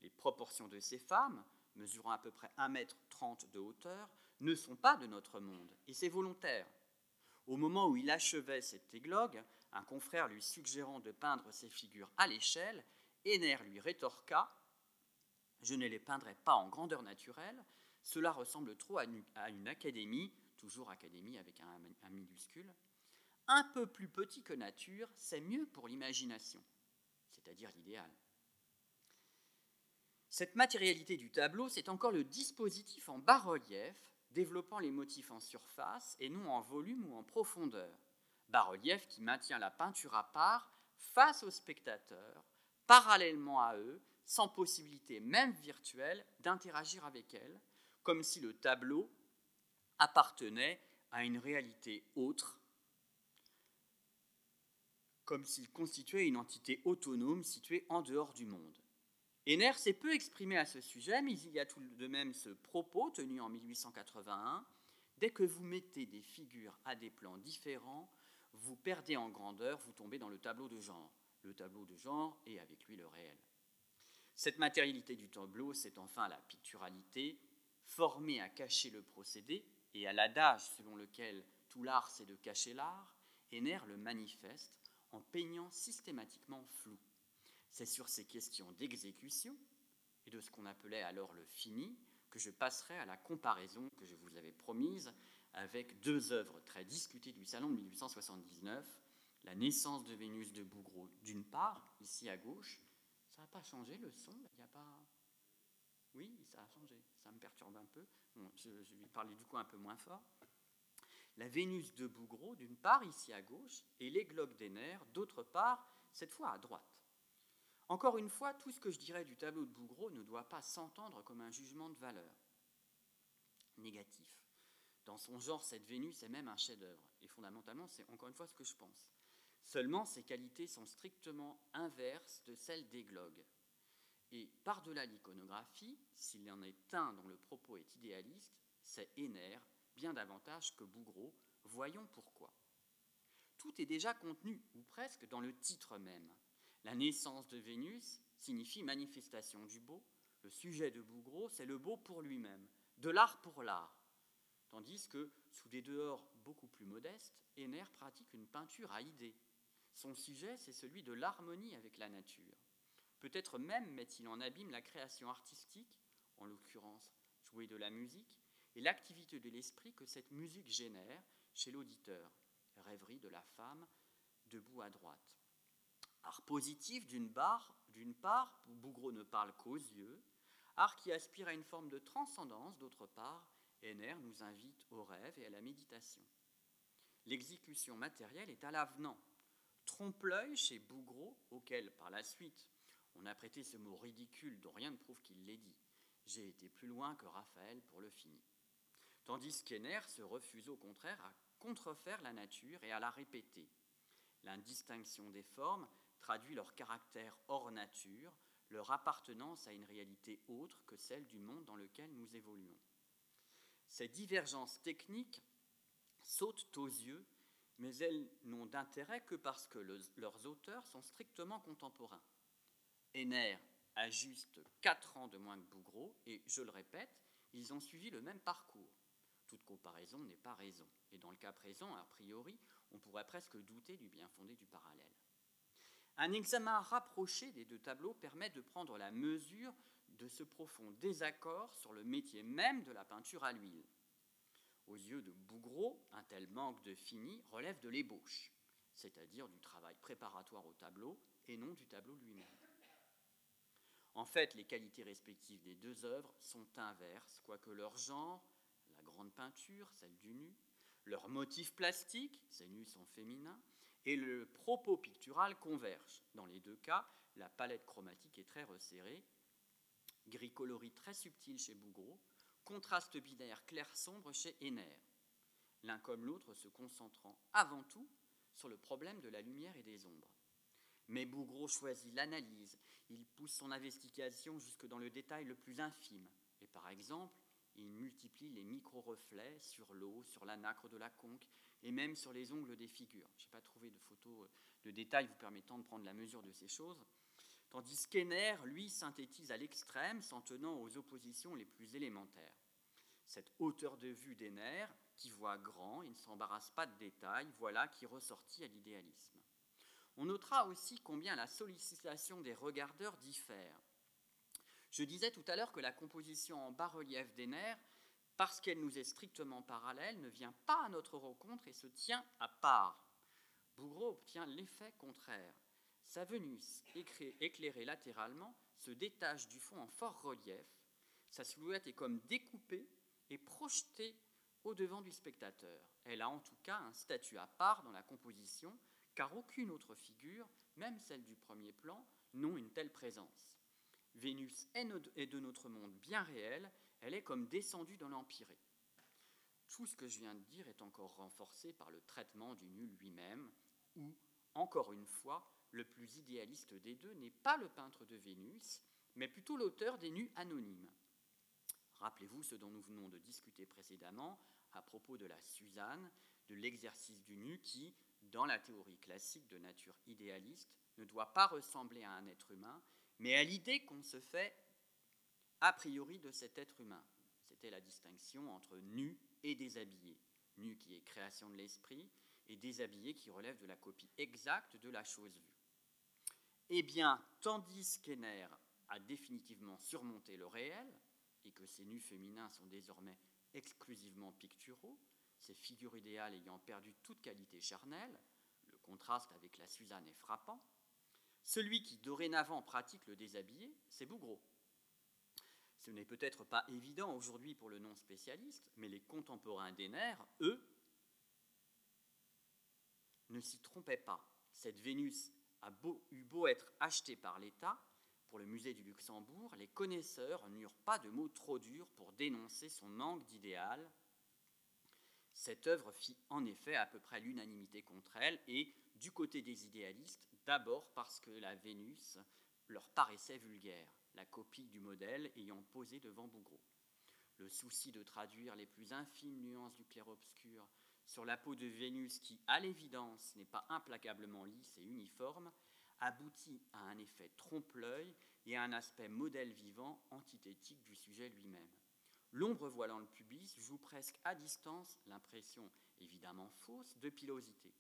[0.01, 1.41] Les proportions de ces femmes,
[1.77, 4.09] mesurant à peu près 1,30 m de hauteur,
[4.41, 6.67] ne sont pas de notre monde, et c'est volontaire.
[7.47, 12.11] Au moment où il achevait cet églogue, un confrère lui suggérant de peindre ces figures
[12.17, 12.85] à l'échelle,
[13.25, 14.53] Éner lui rétorqua
[15.63, 17.65] Je ne les peindrai pas en grandeur naturelle,
[18.07, 22.73] cela ressemble trop à une, académie, toujours académie avec un, un minuscule.
[23.49, 26.63] Un peu plus petit que nature, c'est mieux pour l'imagination,
[27.31, 28.09] c'est-à-dire l'idéal.
[30.31, 33.97] Cette matérialité du tableau, c'est encore le dispositif en bas-relief
[34.31, 37.99] développant les motifs en surface et non en volume ou en profondeur.
[38.49, 42.45] Bas-relief qui maintient la peinture à part face aux spectateurs,
[42.87, 47.61] parallèlement à eux, sans possibilité même virtuelle d'interagir avec elle,
[48.07, 49.11] comme si le tableau
[49.99, 52.57] appartenait à une réalité autre,
[55.25, 58.79] comme s'il constituait une entité autonome située en dehors du monde.
[59.49, 62.51] Enner s'est peu exprimé à ce sujet, mais il y a tout de même ce
[62.51, 64.65] propos tenu en 1881
[65.17, 68.09] Dès que vous mettez des figures à des plans différents,
[68.53, 71.13] vous perdez en grandeur, vous tombez dans le tableau de genre.
[71.43, 73.39] Le tableau de genre et avec lui le réel.
[74.37, 77.41] Cette matérialité du tableau, c'est enfin la picturalité,
[77.87, 82.75] formée à cacher le procédé et à l'adage selon lequel tout l'art c'est de cacher
[82.75, 83.15] l'art,
[83.53, 84.75] Enner le manifeste
[85.13, 86.99] en peignant systématiquement flou.
[87.71, 89.57] C'est sur ces questions d'exécution
[90.27, 91.97] et de ce qu'on appelait alors le fini
[92.31, 95.13] que je passerai à la comparaison que je vous avais promise
[95.55, 98.85] avec deux œuvres très discutées du Salon de 1879,
[99.45, 102.81] La naissance de Vénus de Bougreau d'une part, ici à gauche.
[103.31, 105.06] Ça n'a pas changé le son Il n'y a pas...
[106.17, 107.01] Oui, ça a changé.
[107.23, 108.05] Ça me perturbe un peu.
[108.57, 110.23] je, je, vais parler du coup un peu moins fort.
[111.37, 115.87] La Vénus de Bougreau d'une part, ici à gauche, et l'églogue des nerfs d'autre part,
[116.13, 116.97] cette fois à droite.
[117.89, 120.63] Encore une fois, tout ce que je dirais du tableau de Bougreau ne doit pas
[120.63, 122.33] s'entendre comme un jugement de valeur
[123.77, 124.27] négatif.
[125.05, 128.47] Dans son genre, cette Vénus est même un chef-d'œuvre, et fondamentalement, c'est encore une fois
[128.47, 129.07] ce que je pense.
[129.63, 133.45] Seulement, ses qualités sont strictement inverses de celles d'Eglogue.
[134.33, 139.59] Et par-delà l'iconographie, s'il en est un dont le propos est idéaliste, c'est Éner,
[139.95, 141.35] bien davantage que Bougreau.
[141.65, 142.55] Voyons pourquoi.
[143.59, 146.31] Tout est déjà contenu, ou presque, dans le titre même.
[146.85, 150.05] La naissance de Vénus signifie manifestation du beau.
[150.43, 153.99] Le sujet de Bougreau, c'est le beau pour lui-même, de l'art pour l'art.
[154.69, 159.35] Tandis que, sous des dehors beaucoup plus modestes, Henner pratique une peinture à idées.
[159.95, 162.56] Son sujet, c'est celui de l'harmonie avec la nature.
[163.21, 166.01] Peut-être même met-il en abîme la création artistique,
[166.37, 168.37] en l'occurrence jouer de la musique,
[168.75, 171.23] et l'activité de l'esprit que cette musique génère
[171.55, 172.31] chez l'auditeur,
[172.77, 173.87] rêverie de la femme
[174.51, 175.37] debout à droite.
[176.23, 177.75] Art positif d'une part,
[178.67, 180.23] Bougreau ne parle qu'aux yeux,
[180.77, 183.49] art qui aspire à une forme de transcendance d'autre part,
[183.83, 186.23] Henner nous invite au rêve et à la méditation.
[187.27, 189.19] L'exécution matérielle est à l'avenant.
[189.87, 192.67] Trompe-l'œil chez Bougreau, auquel par la suite
[193.21, 195.77] on a prêté ce mot ridicule dont rien ne prouve qu'il l'ait dit.
[196.27, 198.43] J'ai été plus loin que Raphaël pour le fini.
[199.25, 203.69] Tandis qu'Henner se refuse au contraire à contrefaire la nature et à la répéter.
[204.43, 205.89] L'indistinction des formes
[206.21, 208.33] traduit leur caractère hors nature,
[208.71, 212.79] leur appartenance à une réalité autre que celle du monde dans lequel nous évoluons.
[213.89, 215.43] Ces divergences techniques
[216.23, 217.25] sautent aux yeux,
[217.79, 222.23] mais elles n'ont d'intérêt que parce que leurs auteurs sont strictement contemporains.
[223.17, 223.57] Henner
[223.95, 227.19] a juste 4 ans de moins que Bougreau, et je le répète,
[227.55, 228.93] ils ont suivi le même parcours.
[229.47, 232.59] Toute comparaison n'est pas raison, et dans le cas présent, a priori,
[232.91, 235.15] on pourrait presque douter du bien fondé du parallèle.
[236.19, 239.75] Un examen rapproché des deux tableaux permet de prendre la mesure
[240.19, 243.85] de ce profond désaccord sur le métier même de la peinture à l'huile.
[244.89, 248.53] Aux yeux de Bougreau, un tel manque de fini relève de l'ébauche,
[248.95, 252.66] c'est-à-dire du travail préparatoire au tableau et non du tableau lui-même.
[254.17, 258.43] En fait, les qualités respectives des deux œuvres sont inverses, quoique leur genre,
[258.89, 260.57] la grande peinture, celle du nu,
[261.05, 263.61] leur motif plastique, ces nus sont féminins,
[264.07, 266.25] et le propos pictural convergent.
[266.33, 267.07] Dans les deux cas,
[267.37, 269.23] la palette chromatique est très resserrée,
[270.29, 272.19] gris coloris très subtil chez Bougreau,
[272.65, 274.99] contraste binaire clair-sombre chez Henner,
[275.83, 278.09] l'un comme l'autre se concentrant avant tout
[278.55, 280.33] sur le problème de la lumière et des ombres.
[281.09, 286.29] Mais Bougreau choisit l'analyse, il pousse son investigation jusque dans le détail le plus infime,
[286.61, 287.37] et par exemple,
[287.75, 291.47] il multiplie les micro-reflets sur l'eau, sur la nacre de la conque
[291.83, 293.31] et même sur les ongles des figures.
[293.39, 294.49] Je n'ai pas trouvé de photos
[294.85, 297.05] de détails vous permettant de prendre la mesure de ces choses.
[297.69, 302.55] Tandis qu'Ener, lui, synthétise à l'extrême, s'en tenant aux oppositions les plus élémentaires.
[303.27, 304.87] Cette hauteur de vue d'Ener,
[305.17, 309.41] qui voit grand et ne s'embarrasse pas de détails, voilà qui ressortit à l'idéalisme.
[310.19, 313.81] On notera aussi combien la sollicitation des regardeurs diffère.
[314.91, 317.75] Je disais tout à l'heure que la composition en bas-relief d'Ener,
[318.37, 322.25] parce qu'elle nous est strictement parallèle, ne vient pas à notre rencontre et se tient
[322.41, 323.07] à part.
[323.77, 325.55] Bougreau obtient l'effet contraire.
[326.07, 326.83] Sa Vénus,
[327.41, 330.67] éclairée latéralement, se détache du fond en fort relief.
[331.31, 332.89] Sa silhouette est comme découpée
[333.29, 334.17] et projetée
[334.65, 335.81] au devant du spectateur.
[336.05, 338.79] Elle a en tout cas un statut à part dans la composition,
[339.17, 343.59] car aucune autre figure, même celle du premier plan, n'ont une telle présence.
[344.15, 348.61] Vénus est de notre monde bien réel, elle est comme descendue dans l'empyrée.
[349.69, 352.95] Tout ce que je viens de dire est encore renforcé par le traitement du nul
[353.01, 353.51] lui-même,
[353.97, 354.15] où,
[354.55, 358.83] encore une fois, le plus idéaliste des deux n'est pas le peintre de Vénus,
[359.17, 360.91] mais plutôt l'auteur des nus anonymes.
[361.97, 364.39] Rappelez-vous ce dont nous venons de discuter précédemment
[364.73, 366.11] à propos de la Suzanne,
[366.49, 367.95] de l'exercice du nu qui,
[368.33, 372.83] dans la théorie classique de nature idéaliste, ne doit pas ressembler à un être humain,
[373.19, 374.55] mais à l'idée qu'on se fait
[375.61, 377.05] a priori de cet être humain.
[377.43, 380.19] C'était la distinction entre nu et déshabillé.
[380.59, 382.11] Nu qui est création de l'esprit
[382.49, 385.57] et déshabillé qui relève de la copie exacte de la chose vue.
[386.69, 388.49] Eh bien, tandis qu'Ener
[388.89, 390.93] a définitivement surmonté le réel
[391.45, 393.17] et que ces nus féminins sont désormais
[393.55, 394.99] exclusivement picturaux,
[395.47, 398.21] ces figures idéales ayant perdu toute qualité charnelle,
[398.69, 400.61] le contraste avec la Suzanne est frappant,
[401.45, 404.43] celui qui dorénavant pratique le déshabillé, c'est Bougreau.
[405.79, 410.61] Ce n'est peut-être pas évident aujourd'hui pour le non-spécialiste, mais les contemporains d'Ener, eux,
[413.29, 414.29] ne s'y trompaient pas.
[414.53, 415.33] Cette Vénus
[415.63, 415.71] a
[416.11, 417.81] eu beau être achetée par l'État
[418.29, 422.69] pour le musée du Luxembourg, les connaisseurs n'eurent pas de mots trop durs pour dénoncer
[422.69, 423.89] son manque d'idéal.
[425.37, 429.67] Cette œuvre fit en effet à peu près l'unanimité contre elle, et du côté des
[429.67, 432.21] idéalistes, D'abord parce que la Vénus
[432.69, 436.61] leur paraissait vulgaire, la copie du modèle ayant posé devant Bougreau.
[437.39, 440.69] Le souci de traduire les plus infimes nuances du clair-obscur
[441.05, 445.51] sur la peau de Vénus, qui, à l'évidence, n'est pas implacablement lisse et uniforme,
[445.99, 448.15] aboutit à un effet trompe-l'œil
[448.47, 451.69] et à un aspect modèle vivant antithétique du sujet lui-même.
[452.37, 455.71] L'ombre voilant le pubis joue presque à distance l'impression,
[456.01, 457.75] évidemment fausse, de pilosité.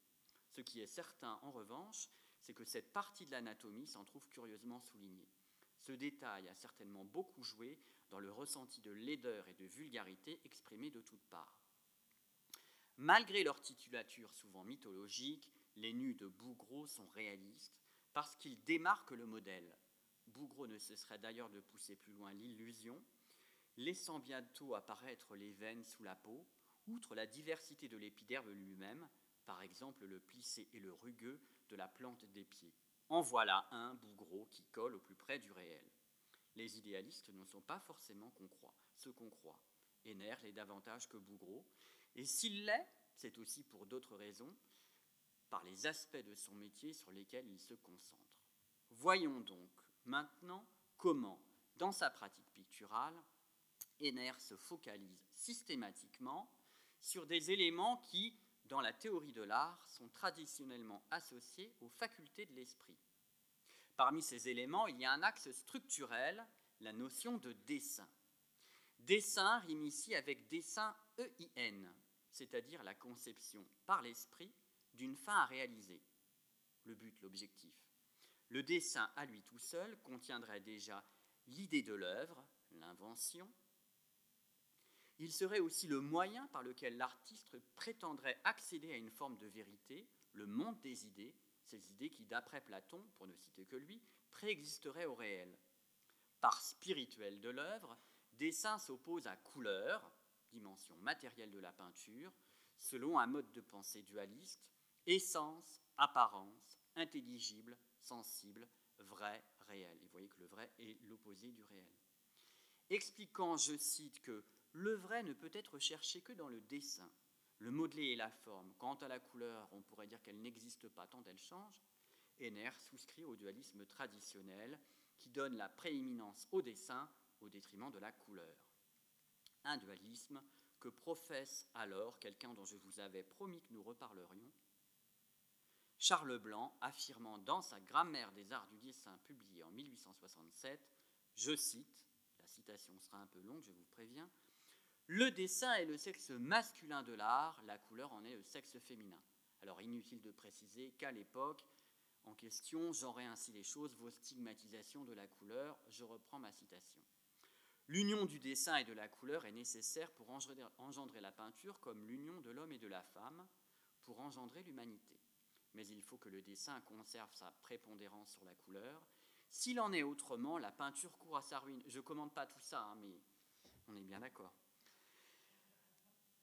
[0.48, 2.08] Ce qui est certain, en revanche,
[2.40, 5.28] c'est que cette partie de l'anatomie s'en trouve curieusement soulignée.
[5.82, 7.78] Ce détail a certainement beaucoup joué
[8.08, 11.60] dans le ressenti de laideur et de vulgarité exprimé de toutes parts.
[12.96, 17.78] Malgré leur titulature souvent mythologique, les nus de Bougreau sont réalistes
[18.14, 19.70] parce qu'ils démarquent le modèle.
[20.28, 22.98] Bougreau ne cesserait d'ailleurs de pousser plus loin l'illusion,
[23.76, 26.46] laissant bientôt apparaître les veines sous la peau,
[26.88, 29.08] outre la diversité de l'épiderme lui-même,
[29.44, 32.74] par exemple le plissé et le rugueux de la plante des pieds.
[33.08, 35.86] En voilà un bougreau qui colle au plus près du réel.
[36.56, 39.60] Les idéalistes ne sont pas forcément qu'on croit, ce qu'on croit.
[40.06, 41.64] Ener l'est davantage que Bougreau,
[42.14, 44.54] et s'il l'est, c'est aussi pour d'autres raisons,
[45.50, 48.42] par les aspects de son métier sur lesquels il se concentre.
[48.90, 49.70] Voyons donc
[50.04, 50.66] maintenant
[50.96, 51.40] comment,
[51.76, 53.16] dans sa pratique picturale,
[54.00, 56.50] Ener se focalise systématiquement
[57.00, 62.54] sur des éléments qui, dans la théorie de l'art, sont traditionnellement associés aux facultés de
[62.54, 62.98] l'esprit.
[63.96, 66.46] Parmi ces éléments, il y a un axe structurel,
[66.80, 68.08] la notion de dessin.
[68.98, 71.94] Dessin rime ici avec dessin EIN,
[72.30, 74.52] c'est-à-dire la conception par l'esprit
[74.92, 76.02] d'une fin à réaliser.
[76.84, 77.74] Le but, l'objectif.
[78.48, 81.04] Le dessin à lui tout seul contiendrait déjà
[81.46, 83.48] l'idée de l'œuvre, l'invention,
[85.18, 90.08] il serait aussi le moyen par lequel l'artiste prétendrait accéder à une forme de vérité,
[90.32, 95.06] le monde des idées, ces idées qui, d'après Platon, pour ne citer que lui, préexisteraient
[95.06, 95.58] au réel.
[96.40, 97.96] Par spirituel de l'œuvre,
[98.34, 100.12] dessin s'oppose à couleur,
[100.50, 102.32] dimension matérielle de la peinture,
[102.78, 104.68] selon un mode de pensée dualiste,
[105.06, 109.96] essence, apparence, intelligible, sensible, vrai, réel.
[110.00, 111.84] Et vous voyez que le vrai est l'opposé du réel.
[112.90, 114.44] Expliquant, je cite, que
[114.76, 117.10] le vrai ne peut être cherché que dans le dessin,
[117.60, 118.74] le modelé et la forme.
[118.74, 121.82] Quant à la couleur, on pourrait dire qu'elle n'existe pas tant elle change.
[122.38, 124.78] Henner souscrit au dualisme traditionnel
[125.18, 127.10] qui donne la prééminence au dessin
[127.40, 128.56] au détriment de la couleur.
[129.64, 130.40] un dualisme
[130.78, 134.52] que professe alors quelqu'un dont je vous avais promis que nous reparlerions,
[135.98, 140.86] Charles Blanc affirmant dans sa Grammaire des arts du dessin publiée en 1867,
[141.34, 142.06] je cite,
[142.38, 144.30] la citation sera un peu longue, je vous préviens,
[145.06, 149.20] le dessin est le sexe masculin de l'art, la couleur en est le sexe féminin.
[149.62, 151.64] Alors inutile de préciser qu'à l'époque
[152.26, 157.00] en question, j'aurais ainsi les choses, vos stigmatisations de la couleur, je reprends ma citation.
[157.86, 162.40] L'union du dessin et de la couleur est nécessaire pour engendrer la peinture comme l'union
[162.40, 163.46] de l'homme et de la femme
[164.02, 165.20] pour engendrer l'humanité.
[165.74, 169.06] Mais il faut que le dessin conserve sa prépondérance sur la couleur.
[169.48, 171.82] S'il en est autrement, la peinture court à sa ruine.
[171.86, 173.20] Je ne commande pas tout ça, hein, mais
[173.86, 174.52] on est bien d'accord.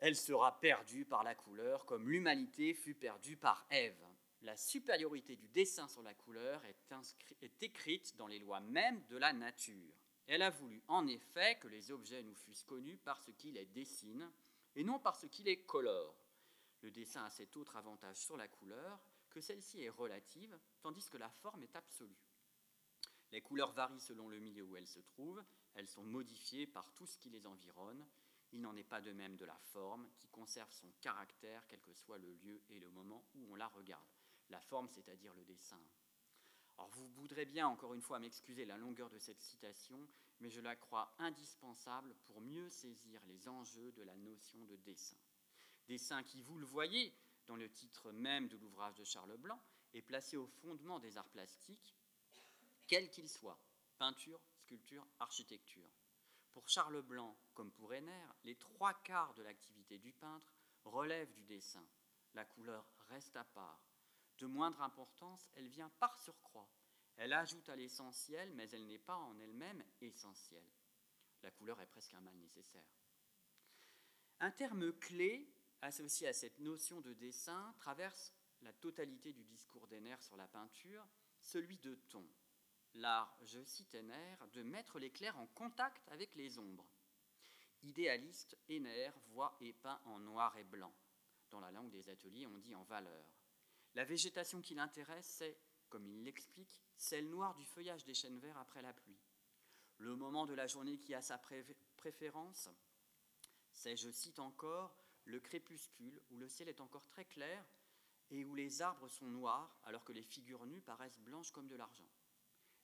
[0.03, 4.05] Elle sera perdue par la couleur comme l'humanité fut perdue par Ève.
[4.41, 9.31] La supériorité du dessin sur la couleur est, écrite dans les lois mêmes de la
[9.31, 9.95] nature.
[10.27, 13.65] Elle a voulu en effet que les objets nous fussent connus par ce qui les
[13.67, 14.29] dessine
[14.75, 16.27] et non par ce qui les colore.
[16.81, 18.99] Le dessin a cet autre avantage sur la couleur
[19.29, 22.19] que celle-ci est relative, tandis que la forme est absolue.
[23.31, 25.45] Les couleurs varient selon le milieu où elles se trouvent,
[25.75, 28.05] elles sont modifiées par tout ce qui les environne.
[28.53, 31.93] Il n'en est pas de même de la forme, qui conserve son caractère quel que
[31.93, 34.07] soit le lieu et le moment où on la regarde.
[34.49, 35.81] La forme, c'est-à-dire le dessin.
[36.77, 40.07] Alors vous voudrez bien, encore une fois, m'excuser la longueur de cette citation,
[40.39, 45.17] mais je la crois indispensable pour mieux saisir les enjeux de la notion de dessin.
[45.87, 47.13] Dessin qui, vous le voyez
[47.47, 49.59] dans le titre même de l'ouvrage de Charles Blanc,
[49.93, 51.95] est placé au fondement des arts plastiques,
[52.87, 53.59] quels qu'ils soient,
[53.97, 55.89] peinture, sculpture, architecture.
[56.53, 60.53] Pour Charles Blanc, comme pour Henner, les trois quarts de l'activité du peintre
[60.85, 61.85] relèvent du dessin.
[62.33, 63.83] La couleur reste à part,
[64.37, 66.69] de moindre importance, elle vient par surcroît.
[67.17, 70.67] Elle ajoute à l'essentiel, mais elle n'est pas en elle-même essentielle.
[71.43, 72.85] La couleur est presque un mal nécessaire.
[74.39, 80.15] Un terme clé associé à cette notion de dessin traverse la totalité du discours d'Henner
[80.21, 81.05] sur la peinture,
[81.39, 82.25] celui de ton.
[82.95, 86.87] L'art, je cite Henner, de mettre l'éclair en contact avec les ombres.
[87.81, 90.93] Idéaliste, Henner voit et peint en noir et blanc.
[91.49, 93.25] Dans la langue des ateliers, on dit en valeur.
[93.95, 95.57] La végétation qui l'intéresse, c'est,
[95.89, 99.19] comme il l'explique, celle noire du feuillage des chênes verts après la pluie.
[99.97, 101.39] Le moment de la journée qui a sa
[101.97, 102.69] préférence,
[103.71, 107.65] c'est, je cite encore, le crépuscule où le ciel est encore très clair
[108.29, 111.75] et où les arbres sont noirs alors que les figures nues paraissent blanches comme de
[111.75, 112.09] l'argent.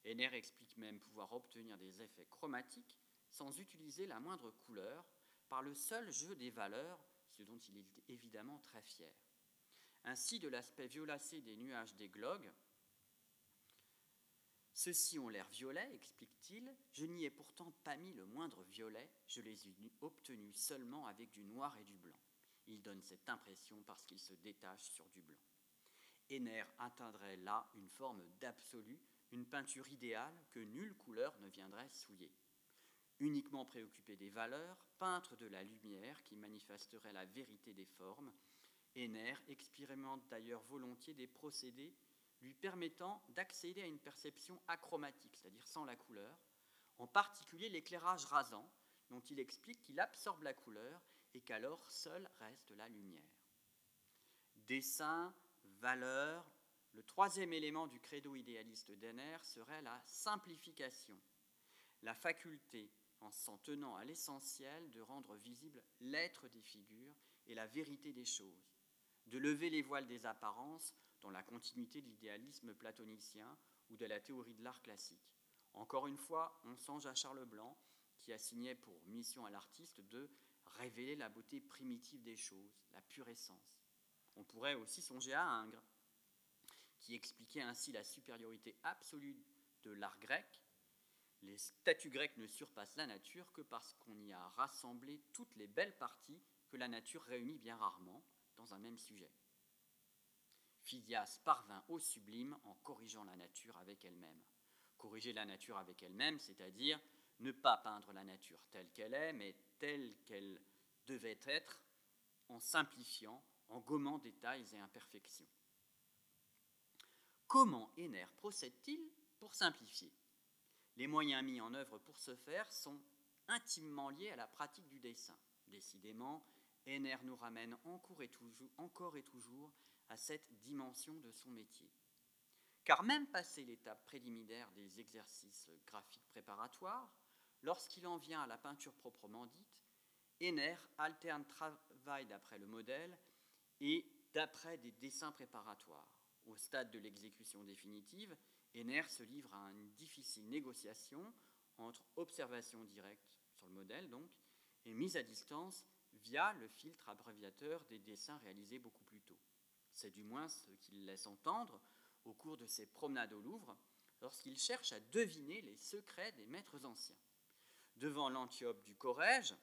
[0.06, 2.97] Henner explique même pouvoir obtenir des effets chromatiques
[3.30, 5.06] sans utiliser la moindre couleur
[5.47, 7.00] par le seul jeu des valeurs,
[7.32, 9.12] ce dont il est évidemment très fier.
[10.04, 12.52] Ainsi, de l'aspect violacé des nuages des glogues,
[14.80, 19.41] Ceux-ci ont l'air violets, explique-t-il, je n'y ai pourtant pas mis le moindre violet, je
[19.41, 22.22] les ai obtenus seulement avec du noir et du blanc.
[22.66, 25.41] Il donne cette impression parce qu'il se détache sur du blanc.
[26.30, 28.97] Henner atteindrait là une forme d'absolu,
[29.32, 32.32] une peinture idéale que nulle couleur ne viendrait souiller.
[33.19, 38.32] Uniquement préoccupé des valeurs, peintre de la lumière qui manifesterait la vérité des formes,
[38.95, 41.93] Henner expérimente d'ailleurs volontiers des procédés
[42.41, 46.39] lui permettant d'accéder à une perception achromatique, c'est-à-dire sans la couleur,
[46.97, 48.69] en particulier l'éclairage rasant,
[49.09, 51.01] dont il explique qu'il absorbe la couleur
[51.34, 53.43] et qu'alors seule reste la lumière.
[54.67, 55.34] Dessin,
[55.82, 56.45] valeur,
[57.00, 61.18] le troisième élément du credo idéaliste d'Henner serait la simplification,
[62.02, 62.91] la faculté,
[63.22, 67.16] en s'en tenant à l'essentiel, de rendre visible l'être des figures
[67.47, 68.68] et la vérité des choses
[69.28, 73.58] de lever les voiles des apparences dans la continuité de l'idéalisme platonicien
[73.89, 75.32] ou de la théorie de l'art classique.
[75.72, 77.78] Encore une fois, on songe à Charles Blanc,
[78.20, 80.30] qui assignait pour mission à l'artiste de
[80.66, 83.80] révéler la beauté primitive des choses, la pure essence.
[84.36, 85.86] On pourrait aussi songer à Ingres,
[87.00, 89.43] qui expliquait ainsi la supériorité absolue
[89.84, 90.62] de l'art grec.
[91.41, 95.68] Les statues grecques ne surpassent la nature que parce qu'on y a rassemblé toutes les
[95.68, 98.24] belles parties que la nature réunit bien rarement,
[98.58, 99.32] dans un même sujet.
[100.82, 104.41] Phidias parvint au sublime en corrigeant la nature avec elle-même.
[104.97, 107.00] Corriger la nature avec elle-même, c'est-à-dire
[107.39, 110.62] ne pas peindre la nature telle qu'elle est, mais telle qu'elle
[111.08, 111.82] devait être,
[112.50, 115.47] en simplifiant, en gommant détails et imperfections.
[117.50, 120.14] Comment Henner procède-t-il pour simplifier?
[120.97, 123.02] Les moyens mis en œuvre pour ce faire sont
[123.47, 125.36] intimement liés à la pratique du dessin.
[125.66, 126.45] Décidément,
[126.86, 129.74] Henner nous ramène encore et, toujours,
[130.10, 131.89] à cette dimension de son métier.
[132.84, 137.10] Car même passé l'étape préliminaire des exercices graphiques préparatoires,
[137.64, 139.82] lorsqu'il en vient à la peinture proprement dite,
[140.39, 143.18] Henner alterne travail d'après le modèle
[143.82, 146.18] et d'après des dessins préparatoires.
[146.50, 148.36] Au stade de l'exécution définitive,
[148.74, 151.32] Henner se livre à une difficile négociation
[151.78, 154.32] entre observation directe sur le modèle donc
[154.86, 155.86] et mise à distance
[156.24, 159.38] via le filtre abréviateur des dessins réalisés beaucoup plus tôt.
[159.93, 161.80] C'est du moins ce qu'il laisse entendre
[162.26, 163.78] au cours de ses promenades au Louvre
[164.20, 167.20] lorsqu'il cherche à deviner les secrets des maîtres anciens.
[167.97, 169.56] Devant l'Antiope du Corrège,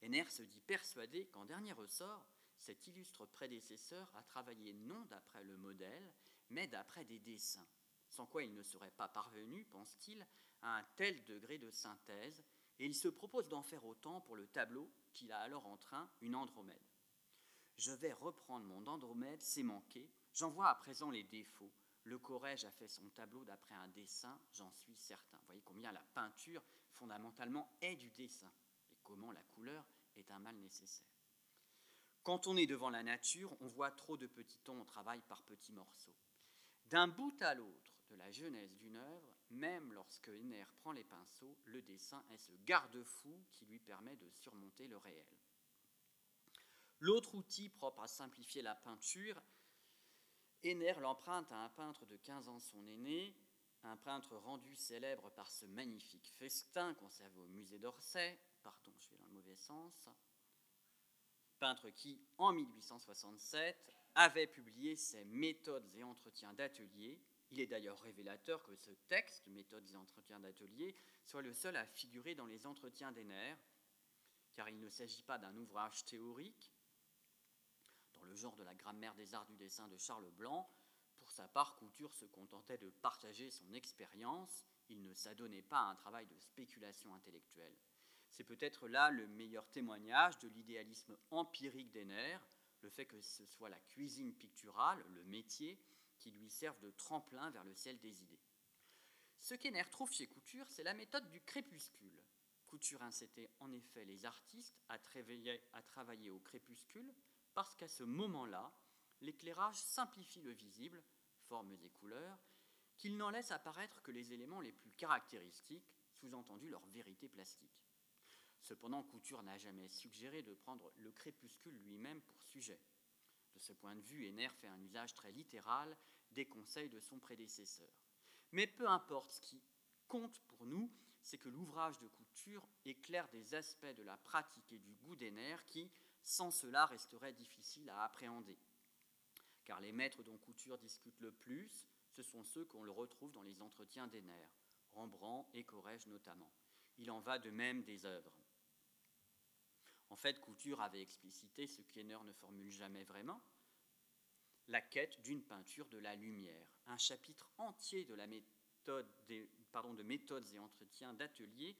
[0.00, 2.26] Henner se dit persuadé qu'en dernier ressort,
[2.58, 6.12] cet illustre prédécesseur a travaillé non d'après le modèle,
[6.50, 7.66] mais d'après des dessins,
[8.08, 10.26] sans quoi il ne serait pas parvenu, pense-t-il,
[10.62, 12.42] à un tel degré de synthèse,
[12.78, 16.10] et il se propose d'en faire autant pour le tableau qu'il a alors en train,
[16.20, 16.86] une Andromède.
[17.78, 21.72] Je vais reprendre mon Andromède, c'est manqué, j'en vois à présent les défauts.
[22.04, 25.38] Le Corrège a fait son tableau d'après un dessin, j'en suis certain.
[25.38, 26.62] Vous voyez combien la peinture,
[26.94, 28.50] fondamentalement, est du dessin,
[28.92, 29.84] et comment la couleur
[30.14, 31.15] est un mal nécessaire.
[32.26, 35.44] Quand on est devant la nature, on voit trop de petits tons, on travaille par
[35.44, 36.16] petits morceaux.
[36.86, 41.56] D'un bout à l'autre de la jeunesse d'une œuvre, même lorsque Henner prend les pinceaux,
[41.66, 45.38] le dessin est ce garde-fou qui lui permet de surmonter le réel.
[46.98, 49.40] L'autre outil propre à simplifier la peinture,
[50.64, 53.36] Henner l'emprunte à un peintre de 15 ans son aîné,
[53.84, 59.18] un peintre rendu célèbre par ce magnifique festin conservé au musée d'Orsay, pardon, je vais
[59.18, 60.08] dans le mauvais sens,
[61.58, 63.76] peintre qui, en 1867,
[64.14, 67.20] avait publié ses méthodes et entretiens d'atelier.
[67.50, 71.86] Il est d'ailleurs révélateur que ce texte, Méthodes et entretiens d'atelier, soit le seul à
[71.86, 73.58] figurer dans les entretiens nerfs,
[74.54, 76.72] car il ne s'agit pas d'un ouvrage théorique,
[78.14, 80.68] dans le genre de la grammaire des arts du dessin de Charles Blanc.
[81.18, 85.90] Pour sa part, Couture se contentait de partager son expérience, il ne s'adonnait pas à
[85.90, 87.76] un travail de spéculation intellectuelle.
[88.36, 92.36] C'est peut-être là le meilleur témoignage de l'idéalisme empirique d'Henner,
[92.82, 95.80] le fait que ce soit la cuisine picturale, le métier,
[96.18, 98.42] qui lui serve de tremplin vers le ciel des idées.
[99.38, 102.22] Ce qu'Henner trouve chez Couture, c'est la méthode du crépuscule.
[102.66, 107.14] Couture incitait en effet les artistes à travailler, à travailler au crépuscule
[107.54, 108.70] parce qu'à ce moment-là,
[109.22, 111.02] l'éclairage simplifie le visible,
[111.48, 112.38] formes et couleurs,
[112.98, 117.85] qu'il n'en laisse apparaître que les éléments les plus caractéristiques, sous-entendu leur vérité plastique.
[118.66, 122.80] Cependant, Couture n'a jamais suggéré de prendre le crépuscule lui-même pour sujet.
[123.54, 125.96] De ce point de vue, Henner fait un usage très littéral
[126.32, 127.94] des conseils de son prédécesseur.
[128.50, 129.62] Mais peu importe, ce qui
[130.08, 130.92] compte pour nous,
[131.22, 135.58] c'est que l'ouvrage de Couture éclaire des aspects de la pratique et du goût d'Henner
[135.66, 135.88] qui,
[136.24, 138.58] sans cela, resteraient difficiles à appréhender.
[139.64, 143.42] Car les maîtres dont Couture discute le plus, ce sont ceux qu'on le retrouve dans
[143.42, 144.48] les entretiens d'Henner,
[144.90, 146.52] Rembrandt et Corrège notamment.
[146.98, 148.32] Il en va de même des œuvres.
[150.08, 153.42] En fait, Couture avait explicité ce qu'Henner ne formule jamais vraiment,
[154.68, 156.66] la quête d'une peinture de la lumière.
[156.86, 158.04] Un chapitre entier
[159.94, 161.76] de méthodes et entretiens d'atelier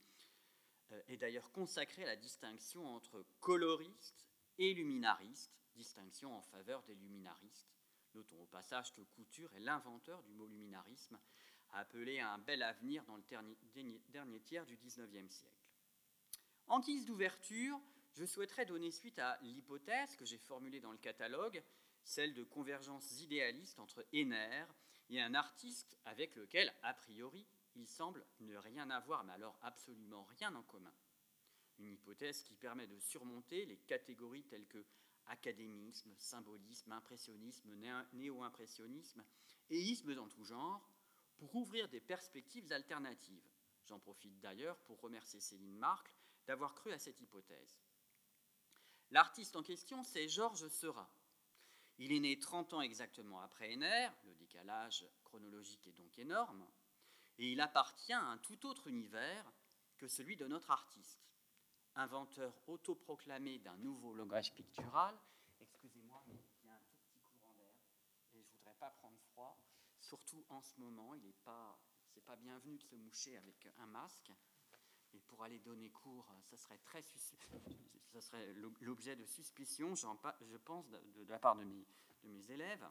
[0.92, 6.94] euh, est d'ailleurs consacré à la distinction entre coloriste et luminariste, distinction en faveur des
[6.94, 7.76] luminaristes.
[8.14, 11.18] Notons au passage que Couture est l'inventeur du mot luminarisme,
[11.70, 13.22] appelé à un bel avenir dans le
[14.08, 15.66] dernier tiers du XIXe siècle.
[16.68, 17.80] En guise d'ouverture,
[18.16, 21.62] je souhaiterais donner suite à l'hypothèse que j'ai formulée dans le catalogue,
[22.02, 24.64] celle de convergence idéaliste entre Henner
[25.10, 30.24] et un artiste avec lequel, a priori, il semble ne rien avoir, mais alors absolument
[30.38, 30.94] rien en commun.
[31.78, 34.86] Une hypothèse qui permet de surmonter les catégories telles que
[35.26, 37.74] académisme, symbolisme, impressionnisme,
[38.14, 39.22] néo-impressionnisme
[39.68, 40.90] et ismes dans tout genre,
[41.36, 43.50] pour ouvrir des perspectives alternatives.
[43.84, 46.14] J'en profite d'ailleurs pour remercier Céline Marcle
[46.46, 47.76] d'avoir cru à cette hypothèse.
[49.10, 51.10] L'artiste en question, c'est Georges Seurat.
[51.98, 56.66] Il est né 30 ans exactement après Henner, le décalage chronologique est donc énorme,
[57.38, 59.50] et il appartient à un tout autre univers
[59.96, 61.20] que celui de notre artiste.
[61.94, 65.16] Inventeur autoproclamé d'un nouveau langage pictural,
[65.60, 67.72] excusez-moi, mais il y a un tout petit courant d'air
[68.34, 69.58] et je ne voudrais pas prendre froid,
[70.00, 71.78] surtout en ce moment, il n'est pas,
[72.26, 74.32] pas bienvenu de se moucher avec un masque.
[75.16, 80.88] Et pour aller donner cours, ça serait très ça serait l'objet de suspicion, je pense,
[80.90, 82.86] de, la part de mes, élèves.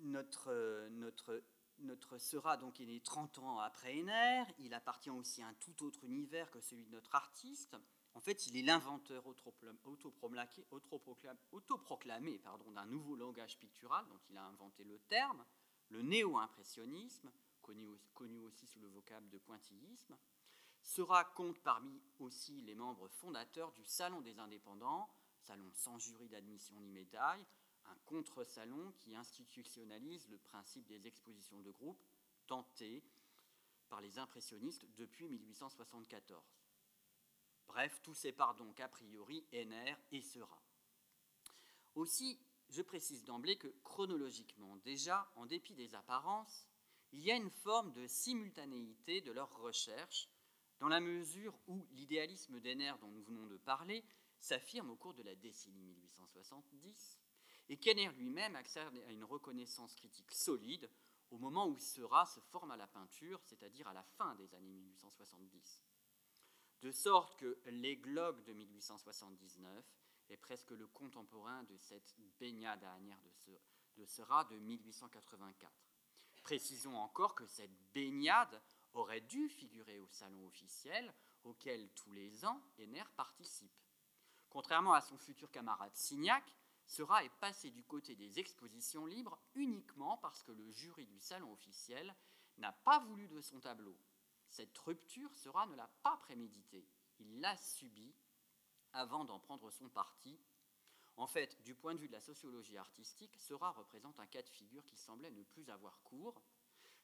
[0.00, 1.42] Notre, notre,
[1.78, 5.84] notre Sera donc est né 30 ans après Henner, il appartient aussi à un tout
[5.84, 7.76] autre univers que celui de notre artiste.
[8.14, 9.78] En fait, il est l'inventeur autoproclamé,
[11.52, 12.40] autoproclamé
[12.74, 15.44] d'un nouveau langage pictural, dont il a inventé le terme,
[15.90, 17.30] le néo-impressionnisme,
[18.12, 20.16] connu, aussi sous le vocable de pointillisme.
[20.82, 25.08] Sera compte parmi aussi les membres fondateurs du Salon des indépendants,
[25.40, 27.44] salon sans jury d'admission ni médaille,
[27.86, 32.02] un contre-salon qui institutionnalise le principe des expositions de groupe
[32.46, 33.02] tentées
[33.88, 36.42] par les impressionnistes depuis 1874.
[37.66, 40.62] Bref, tout sépare donc a priori NR et Sera.
[41.94, 42.38] Aussi,
[42.68, 46.66] je précise d'emblée que chronologiquement, déjà, en dépit des apparences,
[47.16, 50.28] il y a une forme de simultanéité de leurs recherches,
[50.78, 54.04] dans la mesure où l'idéalisme d'Enner dont nous venons de parler
[54.38, 57.18] s'affirme au cours de la décennie 1870,
[57.70, 60.90] et qu'Enner lui-même accède à une reconnaissance critique solide
[61.30, 64.74] au moment où Seurat se forme à la peinture, c'est-à-dire à la fin des années
[64.74, 65.82] 1870.
[66.82, 69.84] De sorte que l'églogue de 1879
[70.28, 73.22] est presque le contemporain de cette baignade à Agnières
[73.96, 75.85] de Seurat de 1884.
[76.46, 82.62] Précisons encore que cette baignade aurait dû figurer au salon officiel auquel tous les ans
[82.78, 83.76] Enner participe.
[84.48, 86.44] Contrairement à son futur camarade Signac,
[86.86, 91.52] Seurat est passé du côté des expositions libres uniquement parce que le jury du salon
[91.52, 92.14] officiel
[92.58, 93.98] n'a pas voulu de son tableau.
[94.48, 96.88] Cette rupture, Seurat ne l'a pas préméditée,
[97.18, 98.14] il l'a subie
[98.92, 100.38] avant d'en prendre son parti.
[101.16, 104.48] En fait, du point de vue de la sociologie artistique, Seurat représente un cas de
[104.48, 106.42] figure qui semblait ne plus avoir cours,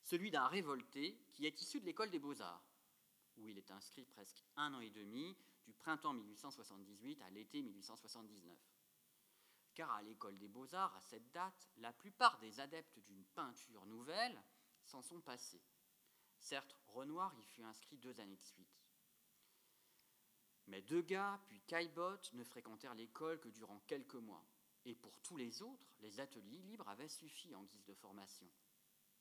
[0.02, 2.64] celui d'un révolté qui est issu de l'école des beaux-arts,
[3.38, 8.58] où il est inscrit presque un an et demi, du printemps 1878 à l'été 1879
[9.74, 14.42] car à l'école des beaux-arts, à cette date, la plupart des adeptes d'une peinture nouvelle
[14.84, 15.62] s'en sont passés.
[16.38, 18.81] Certes, Renoir y fut inscrit deux années de suite.
[20.66, 24.44] Mais Degas puis Caillebotte ne fréquentèrent l'école que durant quelques mois,
[24.84, 28.48] et pour tous les autres, les ateliers libres avaient suffi en guise de formation.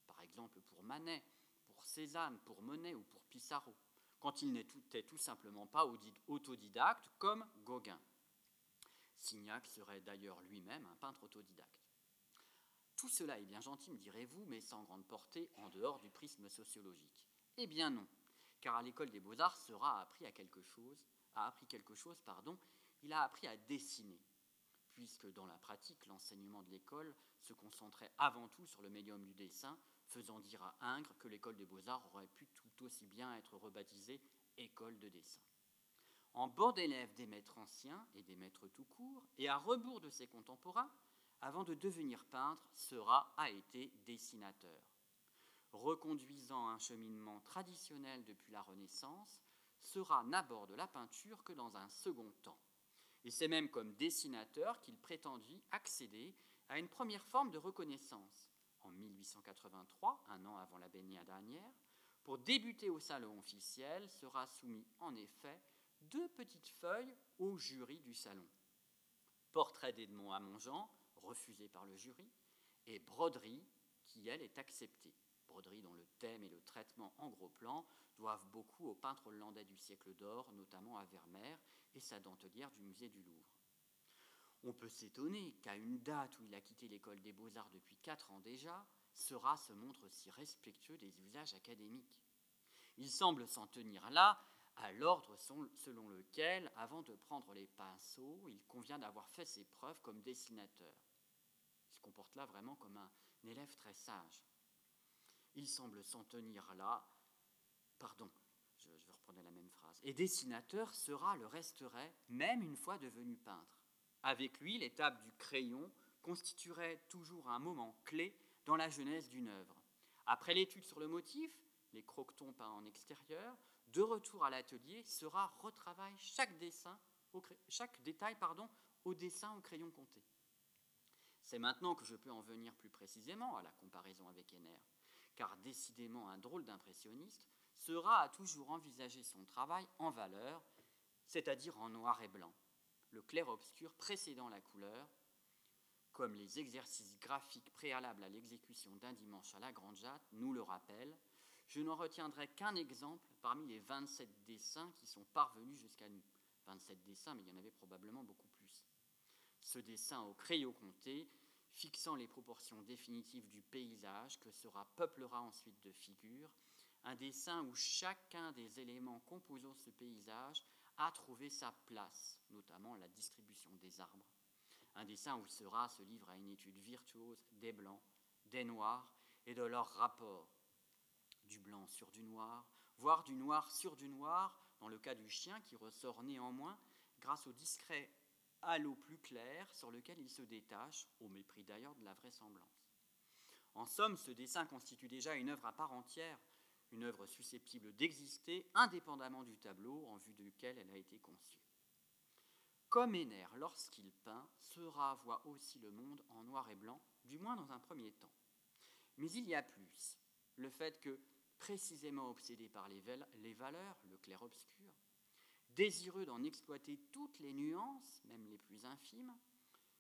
[0.05, 1.23] Par exemple pour Manet,
[1.67, 3.75] pour Cézanne, pour Monet ou pour Pissarro,
[4.19, 5.85] quand ils n'étaient tout simplement pas
[6.27, 7.99] autodidactes comme Gauguin.
[9.17, 11.69] Signac serait d'ailleurs lui-même un peintre autodidacte.
[12.97, 16.47] Tout cela est bien gentil, me direz-vous, mais sans grande portée en dehors du prisme
[16.49, 17.25] sociologique.
[17.57, 18.07] Eh bien non,
[18.61, 21.03] car à l'école des beaux-arts, Sera appris à quelque chose,
[21.36, 22.57] a appris quelque chose, pardon,
[23.03, 24.21] il a appris à dessiner,
[24.91, 29.34] puisque dans la pratique, l'enseignement de l'école se concentrait avant tout sur le médium du
[29.34, 33.55] dessin, faisant dire à Ingres que l'école des beaux-arts aurait pu tout aussi bien être
[33.57, 34.21] rebaptisée
[34.57, 35.41] école de dessin
[36.34, 40.09] en bord d'élèves des maîtres anciens et des maîtres tout court, et à rebours de
[40.09, 40.91] ses contemporains,
[41.41, 44.82] avant de devenir peintre, Seurat a été dessinateur.
[45.71, 49.41] Reconduisant un cheminement traditionnel depuis la Renaissance,
[49.82, 52.59] Seurat n'aborde la peinture que dans un second temps.
[53.23, 56.36] Et c'est même comme dessinateur qu'il prétendit accéder
[56.69, 58.49] à une première forme de reconnaissance.
[58.82, 61.71] En 1883, un an avant la baignade dernière,
[62.23, 65.61] pour débuter au salon officiel, sera soumis en effet
[66.01, 68.47] deux petites feuilles au jury du salon.
[69.51, 72.32] Portrait d'Edmond Amonjean, refusé par le jury,
[72.88, 73.63] et broderie,
[74.05, 75.13] qui elle est acceptée.
[75.51, 77.85] Broderie dont le thème et le traitement en gros plan
[78.17, 81.57] doivent beaucoup au peintre hollandais du siècle d'or, notamment à Vermeer
[81.93, 83.57] et sa dentelière du musée du Louvre.
[84.63, 88.31] On peut s'étonner qu'à une date où il a quitté l'école des beaux-arts depuis quatre
[88.31, 92.21] ans déjà, Seurat se montre si respectueux des usages académiques.
[92.97, 94.39] Il semble s'en tenir là
[94.77, 99.99] à l'ordre selon lequel, avant de prendre les pinceaux, il convient d'avoir fait ses preuves
[100.01, 100.95] comme dessinateur.
[101.89, 103.11] Il se comporte là vraiment comme un
[103.43, 104.41] élève très sage.
[105.55, 107.05] Il semble s'en tenir là,
[107.99, 108.29] pardon,
[108.75, 109.11] je, je
[109.43, 113.81] la même phrase, et dessinateur sera le resterait, même une fois devenu peintre.
[114.23, 115.91] Avec lui, l'étape du crayon
[116.21, 118.35] constituerait toujours un moment clé
[118.65, 119.81] dans la genèse d'une œuvre.
[120.25, 121.51] Après l'étude sur le motif,
[121.93, 126.97] les croquetons peints en extérieur, de retour à l'atelier, sera retravaille chaque, dessin,
[127.67, 128.69] chaque détail pardon,
[129.03, 130.23] au dessin au crayon compté.
[131.43, 134.79] C'est maintenant que je peux en venir plus précisément à la comparaison avec Henner,
[135.36, 140.61] car décidément un drôle d'impressionniste sera à toujours envisager son travail en valeur,
[141.25, 142.53] c'est-à-dire en noir et blanc,
[143.11, 145.09] le clair-obscur précédant la couleur,
[146.13, 150.61] comme les exercices graphiques préalables à l'exécution d'un dimanche à la Grande Jatte nous le
[150.61, 151.17] rappellent,
[151.67, 156.23] je n'en retiendrai qu'un exemple parmi les 27 dessins qui sont parvenus jusqu'à nous.
[156.65, 158.86] 27 dessins, mais il y en avait probablement beaucoup plus.
[159.61, 161.29] Ce dessin au crayon compté,
[161.74, 166.51] fixant les proportions définitives du paysage que sera peuplera ensuite de figures,
[167.03, 170.63] un dessin où chacun des éléments composant ce paysage
[170.97, 174.32] a trouvé sa place, notamment la distribution des arbres.
[174.95, 178.01] Un dessin où Sera se livre à une étude virtuose des blancs,
[178.51, 179.09] des noirs
[179.45, 180.49] et de leur rapport
[181.45, 182.65] du blanc sur du noir,
[182.97, 186.78] voir du noir sur du noir, dans le cas du chien qui ressort néanmoins
[187.19, 188.09] grâce au discret
[188.62, 192.91] halo plus clair sur lequel il se détache, au mépris d'ailleurs de la vraisemblance.
[193.74, 196.39] En somme, ce dessin constitue déjà une œuvre à part entière,
[196.91, 201.62] une œuvre susceptible d'exister indépendamment du tableau en vue duquel elle a été conçue.
[202.89, 207.55] Comme Henner, lorsqu'il peint, Seurat voit aussi le monde en noir et blanc, du moins
[207.55, 208.34] dans un premier temps.
[209.18, 210.18] Mais il y a plus,
[210.57, 211.18] le fait que,
[211.57, 214.91] précisément obsédé par les, valeurs, le clair-obscur,
[215.76, 219.34] désireux d'en exploiter toutes les nuances, même les plus infimes,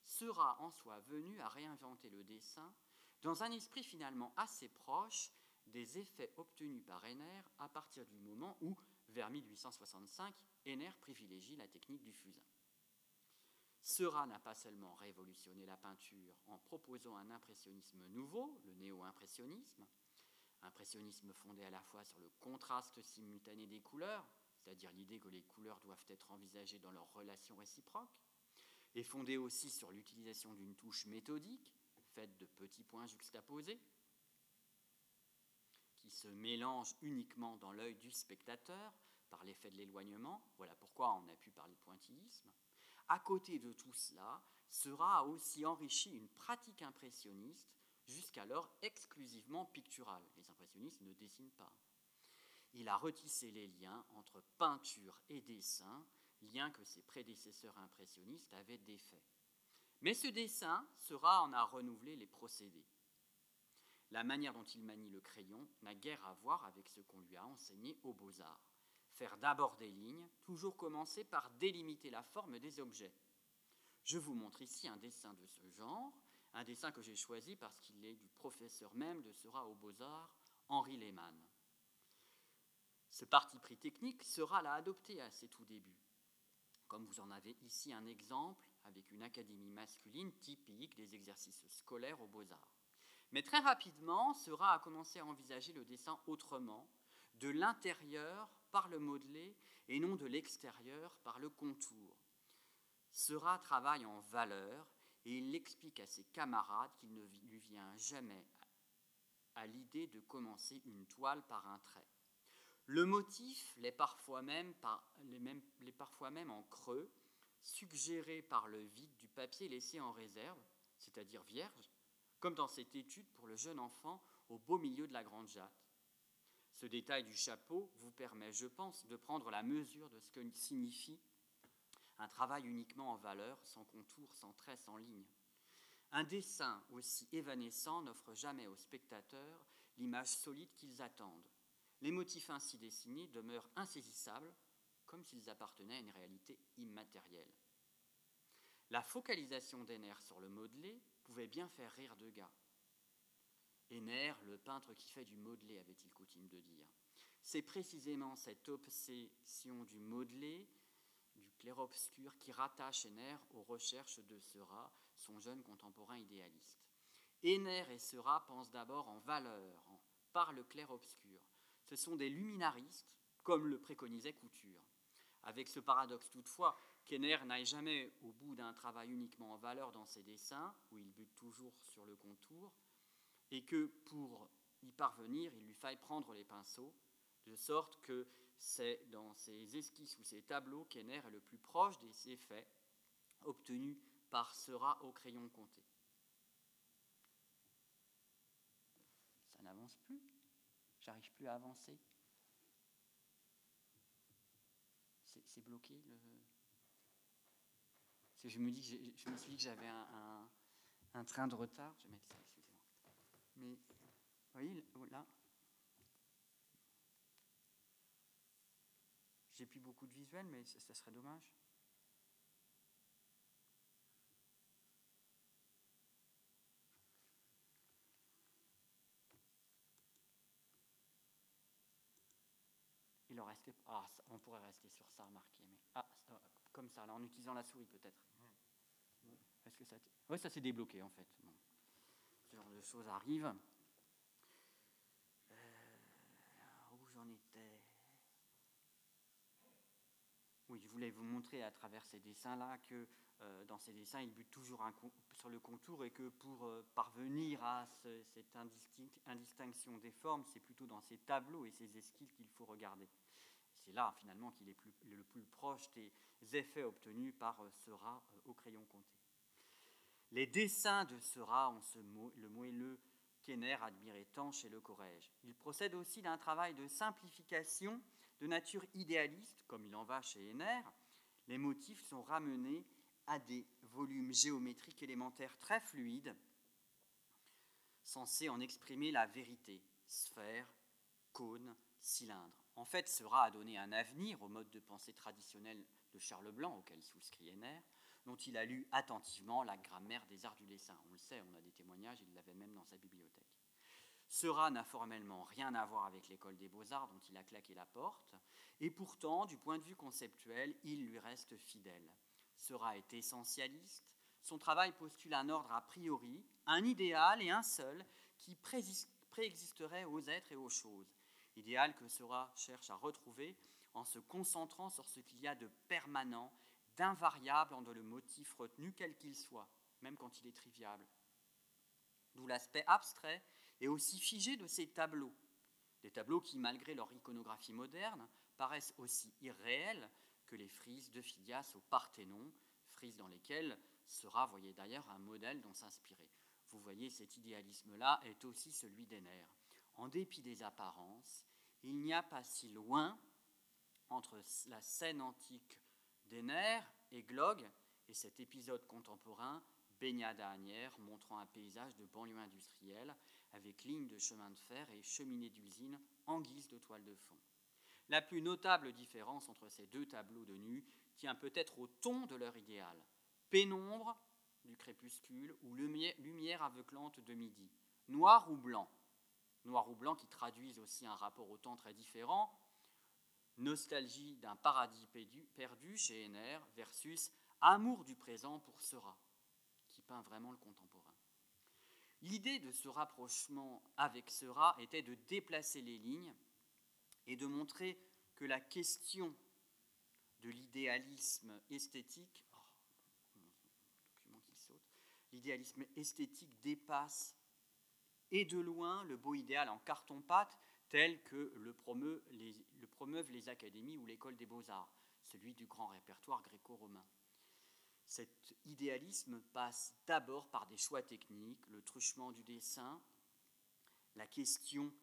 [0.03, 2.73] sera en soi venu à réinventer le dessin
[3.21, 5.31] dans un esprit finalement assez proche
[5.67, 8.75] des effets obtenus par Henner à partir du moment où,
[9.09, 10.33] vers 1865,
[10.65, 12.41] Henner privilégie la technique du fusain.
[13.83, 19.87] Seurat n'a pas seulement révolutionné la peinture en proposant un impressionnisme nouveau, le néo-impressionnisme,
[20.61, 24.27] impressionnisme fondé à la fois sur le contraste simultané des couleurs,
[24.61, 28.17] c'est-à-dire l'idée que les couleurs doivent être envisagées dans leur relation réciproque,
[28.95, 31.71] et fondé aussi sur l'utilisation d'une touche méthodique,
[32.13, 33.79] faite de petits points juxtaposés,
[35.97, 38.93] qui se mélangent uniquement dans l'œil du spectateur
[39.29, 40.43] par l'effet de l'éloignement.
[40.57, 42.51] Voilà pourquoi on a pu parler de pointillisme.
[43.07, 47.69] À côté de tout cela, sera aussi enrichi une pratique impressionniste
[48.07, 50.23] jusqu'alors exclusivement picturale.
[50.37, 51.71] Les impressionnistes ne dessinent pas.
[52.73, 56.05] Il a retissé les liens entre peinture et dessin,
[56.41, 59.23] liens que ses prédécesseurs impressionnistes avaient défaits.
[60.01, 62.85] Mais ce dessin sera en a renouvelé les procédés.
[64.11, 67.37] La manière dont il manie le crayon n'a guère à voir avec ce qu'on lui
[67.37, 68.61] a enseigné aux beaux-arts.
[69.11, 73.13] Faire d'abord des lignes, toujours commencer par délimiter la forme des objets.
[74.03, 76.13] Je vous montre ici un dessin de ce genre,
[76.53, 80.35] un dessin que j'ai choisi parce qu'il est du professeur même de Sera aux Beaux-Arts,
[80.67, 81.37] Henri Lehmann.
[83.11, 85.99] Ce parti pris technique sera là adopté à ses tout débuts.
[86.87, 92.19] Comme vous en avez ici un exemple avec une académie masculine typique des exercices scolaires
[92.21, 92.71] aux beaux-arts.
[93.33, 96.89] Mais très rapidement, Sera a commencé à envisager le dessin autrement,
[97.35, 99.57] de l'intérieur par le modelé
[99.87, 102.17] et non de l'extérieur par le contour.
[103.11, 104.87] Sera travaille en valeur
[105.25, 108.47] et il explique à ses camarades qu'il ne lui vient jamais
[109.55, 112.10] à l'idée de commencer une toile par un trait.
[112.87, 114.73] Le motif l'est parfois même,
[116.49, 117.11] en creux,
[117.63, 120.59] suggéré par le vide du papier laissé en réserve,
[120.97, 121.91] c'est-à-dire vierge,
[122.39, 125.87] comme dans cette étude pour le jeune enfant au beau milieu de la grande jatte.
[126.73, 130.49] Ce détail du chapeau vous permet, je pense, de prendre la mesure de ce que
[130.51, 131.19] signifie
[132.17, 135.25] un travail uniquement en valeur, sans contour, sans trait, sans ligne.
[136.11, 139.65] Un dessin aussi évanescent n'offre jamais aux spectateurs
[139.97, 141.50] l'image solide qu'ils attendent.
[142.01, 144.53] Les motifs ainsi dessinés demeurent insaisissables,
[145.05, 147.53] comme s'ils appartenaient à une réalité immatérielle.
[148.89, 152.51] La focalisation d'Enner sur le modelé pouvait bien faire rire Degas.
[153.91, 156.87] Enner, le peintre qui fait du modelé, avait-il coutume de dire.
[157.43, 160.67] C'est précisément cette obsession du modelé,
[161.33, 166.85] du clair-obscur, qui rattache Enner aux recherches de Seurat, son jeune contemporain idéaliste.
[167.43, 169.83] Enner et Seurat pensent d'abord en valeur,
[170.31, 171.40] par le clair-obscur.
[171.91, 173.05] Ce sont des luminaristes,
[173.43, 174.79] comme le préconisait Couture.
[175.43, 180.05] Avec ce paradoxe toutefois qu'Enner n'aille jamais au bout d'un travail uniquement en valeur dans
[180.05, 182.71] ses dessins, où il bute toujours sur le contour,
[183.51, 184.49] et que pour
[184.81, 186.95] y parvenir, il lui faille prendre les pinceaux,
[187.45, 188.25] de sorte que
[188.57, 192.69] c'est dans ses esquisses ou ses tableaux qu'Enner est le plus proche des effets
[193.41, 193.97] obtenus
[194.29, 195.83] par Seurat au crayon compté.
[199.49, 200.30] Ça n'avance plus
[201.01, 201.97] J'arrive plus à avancer
[205.25, 206.17] C'est bloqué le...
[208.45, 208.81] Je me, dis
[209.29, 209.87] me suis dit que j'avais
[211.13, 211.93] un, train de retard.
[211.99, 212.79] Je vais mettre ça, excusez-moi.
[213.57, 214.73] Mais, vous voyez,
[215.11, 215.25] là,
[219.53, 221.53] j'ai plus beaucoup de visuels, mais ça serait dommage.
[233.87, 235.63] Ah, on pourrait rester sur ça, remarquez.
[235.69, 236.05] Mais, ah,
[236.71, 238.21] comme ça, là, en utilisant la souris peut-être.
[239.65, 239.95] Est-ce que ça.
[240.29, 241.27] Oui, ça s'est débloqué en fait.
[242.49, 243.53] Ce genre de choses arrivent.
[245.51, 245.55] Euh,
[246.93, 247.81] où j'en étais?
[250.69, 253.07] Oui, je voulais vous montrer à travers ces dessins-là que
[253.41, 254.87] euh, dans ces dessins, il bute toujours
[255.33, 258.55] sur le contour et que pour euh, parvenir à cette
[259.25, 263.09] indistinction des formes, c'est plutôt dans ces tableaux et ces esquisses qu'il faut regarder.
[263.91, 266.13] C'est là finalement qu'il est le plus proche des
[266.53, 269.17] effets obtenus par euh, Seurat au crayon compté.
[270.31, 272.97] Les dessins de Seurat ont le moelleux
[273.41, 275.29] qu'Henner admirait tant chez Le Corrège.
[275.43, 278.01] Il procède aussi d'un travail de simplification
[278.39, 280.83] de nature idéaliste, comme il en va chez Henner.
[281.49, 282.85] Les motifs sont ramenés
[283.27, 286.33] à des volumes géométriques élémentaires très fluides,
[288.03, 290.73] censés en exprimer la vérité, sphère,
[291.33, 292.60] cône, cylindre.
[292.75, 296.77] En fait, Seurat a donné un avenir au mode de pensée traditionnel de Charles Blanc,
[296.77, 297.83] auquel souscrit Henner,
[298.25, 300.97] dont il a lu attentivement la grammaire des arts du dessin.
[301.05, 303.61] On le sait, on a des témoignages, il l'avait même dans sa bibliothèque.
[304.27, 307.85] Seurat n'a formellement rien à voir avec l'école des beaux-arts dont il a claqué la
[307.85, 308.35] porte,
[308.79, 312.09] et pourtant, du point de vue conceptuel, il lui reste fidèle.
[312.55, 314.05] Seurat est essentialiste,
[314.41, 318.05] son travail postule un ordre a priori, un idéal et un seul
[318.37, 321.13] qui préexisterait aux êtres et aux choses,
[321.55, 323.57] idéal que Seurat cherche à retrouver
[323.93, 326.51] en se concentrant sur ce qu'il y a de permanent,
[326.97, 329.69] d'invariable dans le motif retenu quel qu'il soit,
[330.01, 330.99] même quand il est trivial.
[332.33, 333.43] D'où l'aspect abstrait
[333.79, 335.35] et aussi figé de ces tableaux.
[336.01, 338.27] Des tableaux qui, malgré leur iconographie moderne,
[338.57, 340.09] paraissent aussi irréels
[340.45, 342.51] que les frises de Phidias au Parthénon,
[342.93, 343.77] frises dans lesquelles
[344.07, 346.29] Sera voyait d'ailleurs un modèle dont s'inspirer.
[346.69, 349.45] Vous voyez, cet idéalisme-là est aussi celui d'Héner.
[350.01, 351.45] En dépit des apparences,
[351.83, 353.19] il n'y a pas si loin
[354.09, 355.79] entre la scène antique
[356.25, 356.79] d'Héner
[357.11, 357.69] et Glog
[358.07, 359.61] et cet épisode contemporain,
[359.99, 360.57] baignade à
[360.97, 363.15] montrant un paysage de banlieue industrielle
[363.51, 367.37] avec lignes de chemin de fer et cheminées d'usine en guise de toile de fond.
[368.09, 370.83] La plus notable différence entre ces deux tableaux de nu
[371.17, 372.97] tient peut-être au ton de leur idéal.
[373.51, 374.19] Pénombre
[374.63, 377.69] du crépuscule ou lumière aveuglante de midi.
[378.07, 378.89] Noir ou blanc.
[379.65, 382.51] Noir ou blanc qui traduisent aussi un rapport au temps très différent.
[383.57, 385.07] Nostalgie d'un paradis
[385.55, 387.31] perdu chez Henner versus
[387.61, 389.17] amour du présent pour Seurat,
[389.91, 391.13] qui peint vraiment le contemporain.
[392.21, 396.35] L'idée de ce rapprochement avec Seurat était de déplacer les lignes
[397.25, 397.99] et de montrer
[398.35, 399.35] que la question
[400.41, 404.31] de l'idéalisme esthétique, oh,
[405.31, 407.35] l'idéalisme esthétique dépasse
[408.31, 410.57] et de loin le beau idéal en carton-pâte
[410.89, 414.91] tel que le, promeuvent les académies ou l'école des beaux-arts,
[415.23, 417.05] celui du grand répertoire gréco-romain.
[418.07, 423.01] Cet idéalisme passe d'abord par des choix techniques, le truchement du dessin,
[424.15, 424.93] la question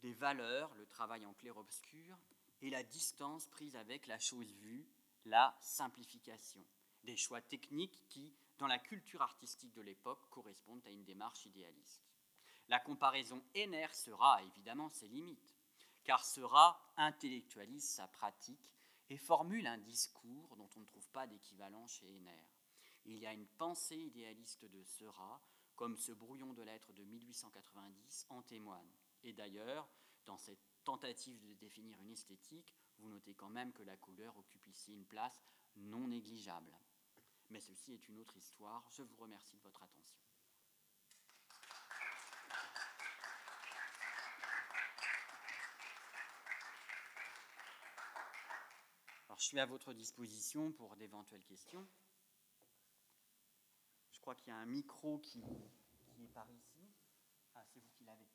[0.00, 2.16] des valeurs, le travail en clair-obscur,
[2.62, 4.86] et la distance prise avec la chose vue,
[5.24, 6.64] la simplification.
[7.02, 12.05] Des choix techniques qui, dans la culture artistique de l'époque, correspondent à une démarche idéaliste.
[12.68, 15.56] La comparaison Henner sera évidemment ses limites,
[16.02, 18.72] car sera intellectualise sa pratique
[19.08, 22.44] et formule un discours dont on ne trouve pas d'équivalent chez Henner.
[23.04, 25.40] Il y a une pensée idéaliste de Seurat,
[25.76, 28.96] comme ce brouillon de lettres de 1890 en témoigne.
[29.22, 29.88] Et d'ailleurs,
[30.24, 34.66] dans cette tentative de définir une esthétique, vous notez quand même que la couleur occupe
[34.66, 35.40] ici une place
[35.76, 36.76] non négligeable.
[37.50, 38.88] Mais ceci est une autre histoire.
[38.90, 40.18] Je vous remercie de votre attention.
[49.35, 51.86] je suis à votre disposition pour d'éventuelles questions.
[54.10, 56.80] Je crois qu'il y a un micro qui, est par ici.
[57.54, 58.26] Ah, c'est vous qui l'avez.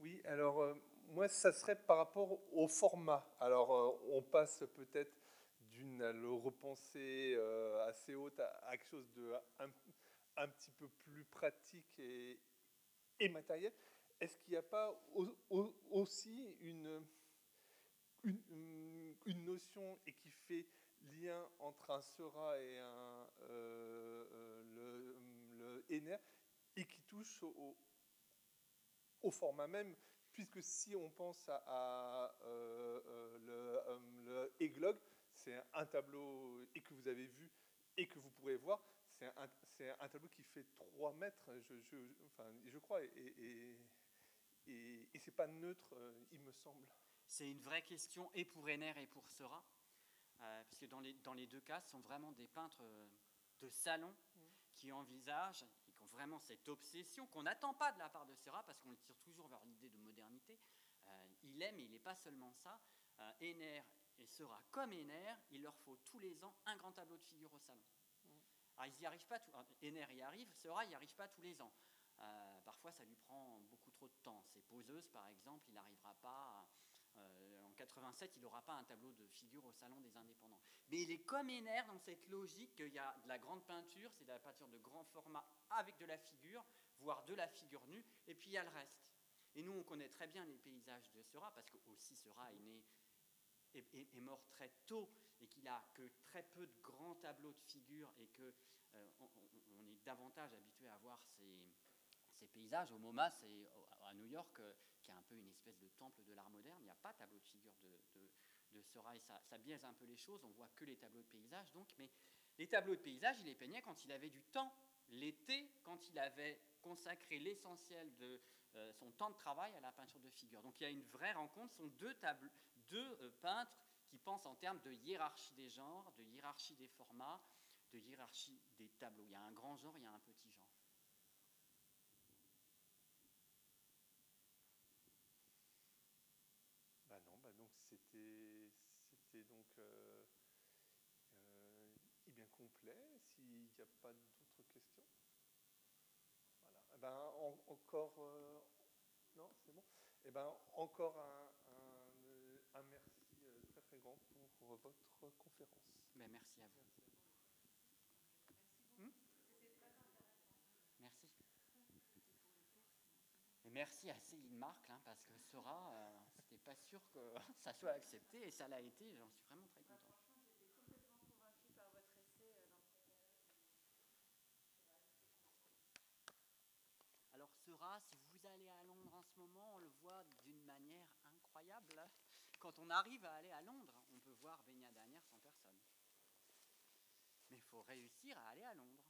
[0.00, 0.74] Oui, alors euh,
[1.08, 3.26] moi, ça serait par rapport au format.
[3.40, 5.17] Alors, euh, on passe peut-être
[5.78, 9.32] d'une le repenser euh, assez haute à, quelque chose de
[10.36, 13.72] un, petit peu plus pratique et, matériel.
[14.20, 14.92] Est-ce qu'il n'y a pas
[15.90, 17.04] aussi une,
[18.24, 20.66] une, notion et qui fait
[21.00, 25.16] lien entre un Sera et un, euh, euh, le,
[25.58, 25.84] le
[26.76, 27.76] et qui touche au,
[29.22, 29.96] au, format même
[30.32, 33.82] puisque si on pense à, le,
[34.24, 34.96] le Eglog,
[35.48, 37.50] c'est un tableau et que vous avez vu
[37.96, 38.84] et que vous pourrez voir.
[39.16, 39.26] C'est
[39.98, 41.96] un, tableau qui fait 3 mètres, je, je,
[42.26, 43.78] enfin, je crois, et, et,
[44.66, 46.86] et, et c'est pas neutre, euh, il me semble.
[47.26, 49.64] C'est une vraie question, et pour Renner et pour Seurat.
[50.40, 53.08] euh, parce que dans les, dans les deux cas, ce sont vraiment des peintres euh,
[53.60, 54.14] de salon
[54.76, 58.34] qui envisagent et qui ont vraiment cette obsession qu'on n'attend pas de la part de
[58.36, 60.60] Seurat, parce qu'on le tire toujours vers l'idée de modernité.
[61.06, 61.10] Euh,
[61.42, 62.80] il aime, mais il n'est pas seulement ça.
[63.18, 63.82] Euh, Henner
[64.18, 67.52] et Seurat, comme Henner, il leur faut tous les ans un grand tableau de figure
[67.52, 67.82] au salon.
[68.76, 69.52] Alors, ils y arrivent pas, tout,
[69.82, 71.72] Henner y arrive, Seurat n'y arrive pas tous les ans.
[72.20, 74.42] Euh, parfois, ça lui prend beaucoup trop de temps.
[74.52, 76.68] Ses poseuses, par exemple, il n'arrivera pas.
[77.16, 80.60] euh, en 87, il n'aura pas un tableau de figure au Salon des Indépendants.
[80.90, 84.10] Mais il est comme Henner dans cette logique qu'il y a de la grande peinture,
[84.12, 86.64] c'est de la peinture de grand format avec de la figure,
[86.98, 89.08] voire de la figure nue, et puis il y a le reste.
[89.54, 92.60] Et nous, on connaît très bien les paysages de Seurat, parce que aussi Seurat est
[92.60, 92.84] né
[93.78, 95.10] est, mort très tôt
[95.40, 98.54] et qu'il a que très peu de grands tableaux de figure et que
[98.94, 99.28] euh, on,
[99.86, 102.92] est davantage habitué à voir ces, paysages.
[102.92, 103.68] Au MoMA, c'est
[104.08, 104.72] à New York, euh,
[105.02, 106.78] qui est un peu une espèce de temple de l'art moderne.
[106.80, 108.20] Il n'y a pas de tableau de figure de,
[108.72, 110.44] de, Seurat et ça, biaise un peu les choses.
[110.44, 111.88] On voit que les tableaux de paysages, donc.
[111.98, 112.08] Mais
[112.58, 114.72] les tableaux de paysages, il les peignait quand il avait du temps,
[115.08, 118.40] l'été, quand il avait consacré l'essentiel de
[118.76, 120.62] euh, son temps de travail à la peinture de figure.
[120.62, 121.72] Donc il y a une vraie rencontre.
[121.72, 122.50] Ce sont deux, tableaux,
[122.90, 123.72] deux euh, peintres
[124.08, 127.42] qui pensent en termes de hiérarchie des genres, de hiérarchie des formats,
[127.92, 129.24] de hiérarchie des tableaux.
[129.24, 130.64] Il y a un grand genre, il y a un petit genre.
[137.08, 138.72] Bah non, bah donc c'était
[139.44, 140.24] donc euh,
[141.56, 141.88] euh,
[142.26, 143.20] eh bien complet.
[143.34, 145.04] S'il n'y a pas d'autres questions.
[146.62, 146.82] Voilà.
[146.94, 148.14] Eh ben, en- encore.
[149.36, 149.84] non, c'est bon.
[150.24, 151.47] Eh ben, encore un,
[152.78, 154.16] un merci euh, très très grand
[154.60, 155.82] pour votre conférence.
[156.14, 157.12] Ben, merci à vous.
[158.96, 159.12] Merci.
[161.00, 161.28] Merci.
[163.64, 167.72] Et merci à Céline Marc, hein, parce que Sora, euh, c'était pas sûr que ça
[167.72, 170.14] soit accepté, et ça l'a été, j'en suis vraiment très content.
[170.20, 172.86] Franchement, j'étais complètement convaincue par votre essai euh, dans
[177.34, 181.08] Alors Sera, si vous allez à Londres en ce moment, on le voit d'une manière
[181.34, 182.08] incroyable.
[182.68, 185.80] Quand on arrive à aller à Londres, on peut voir Beignet dernière sans personne.
[187.48, 189.07] Mais il faut réussir à aller à Londres.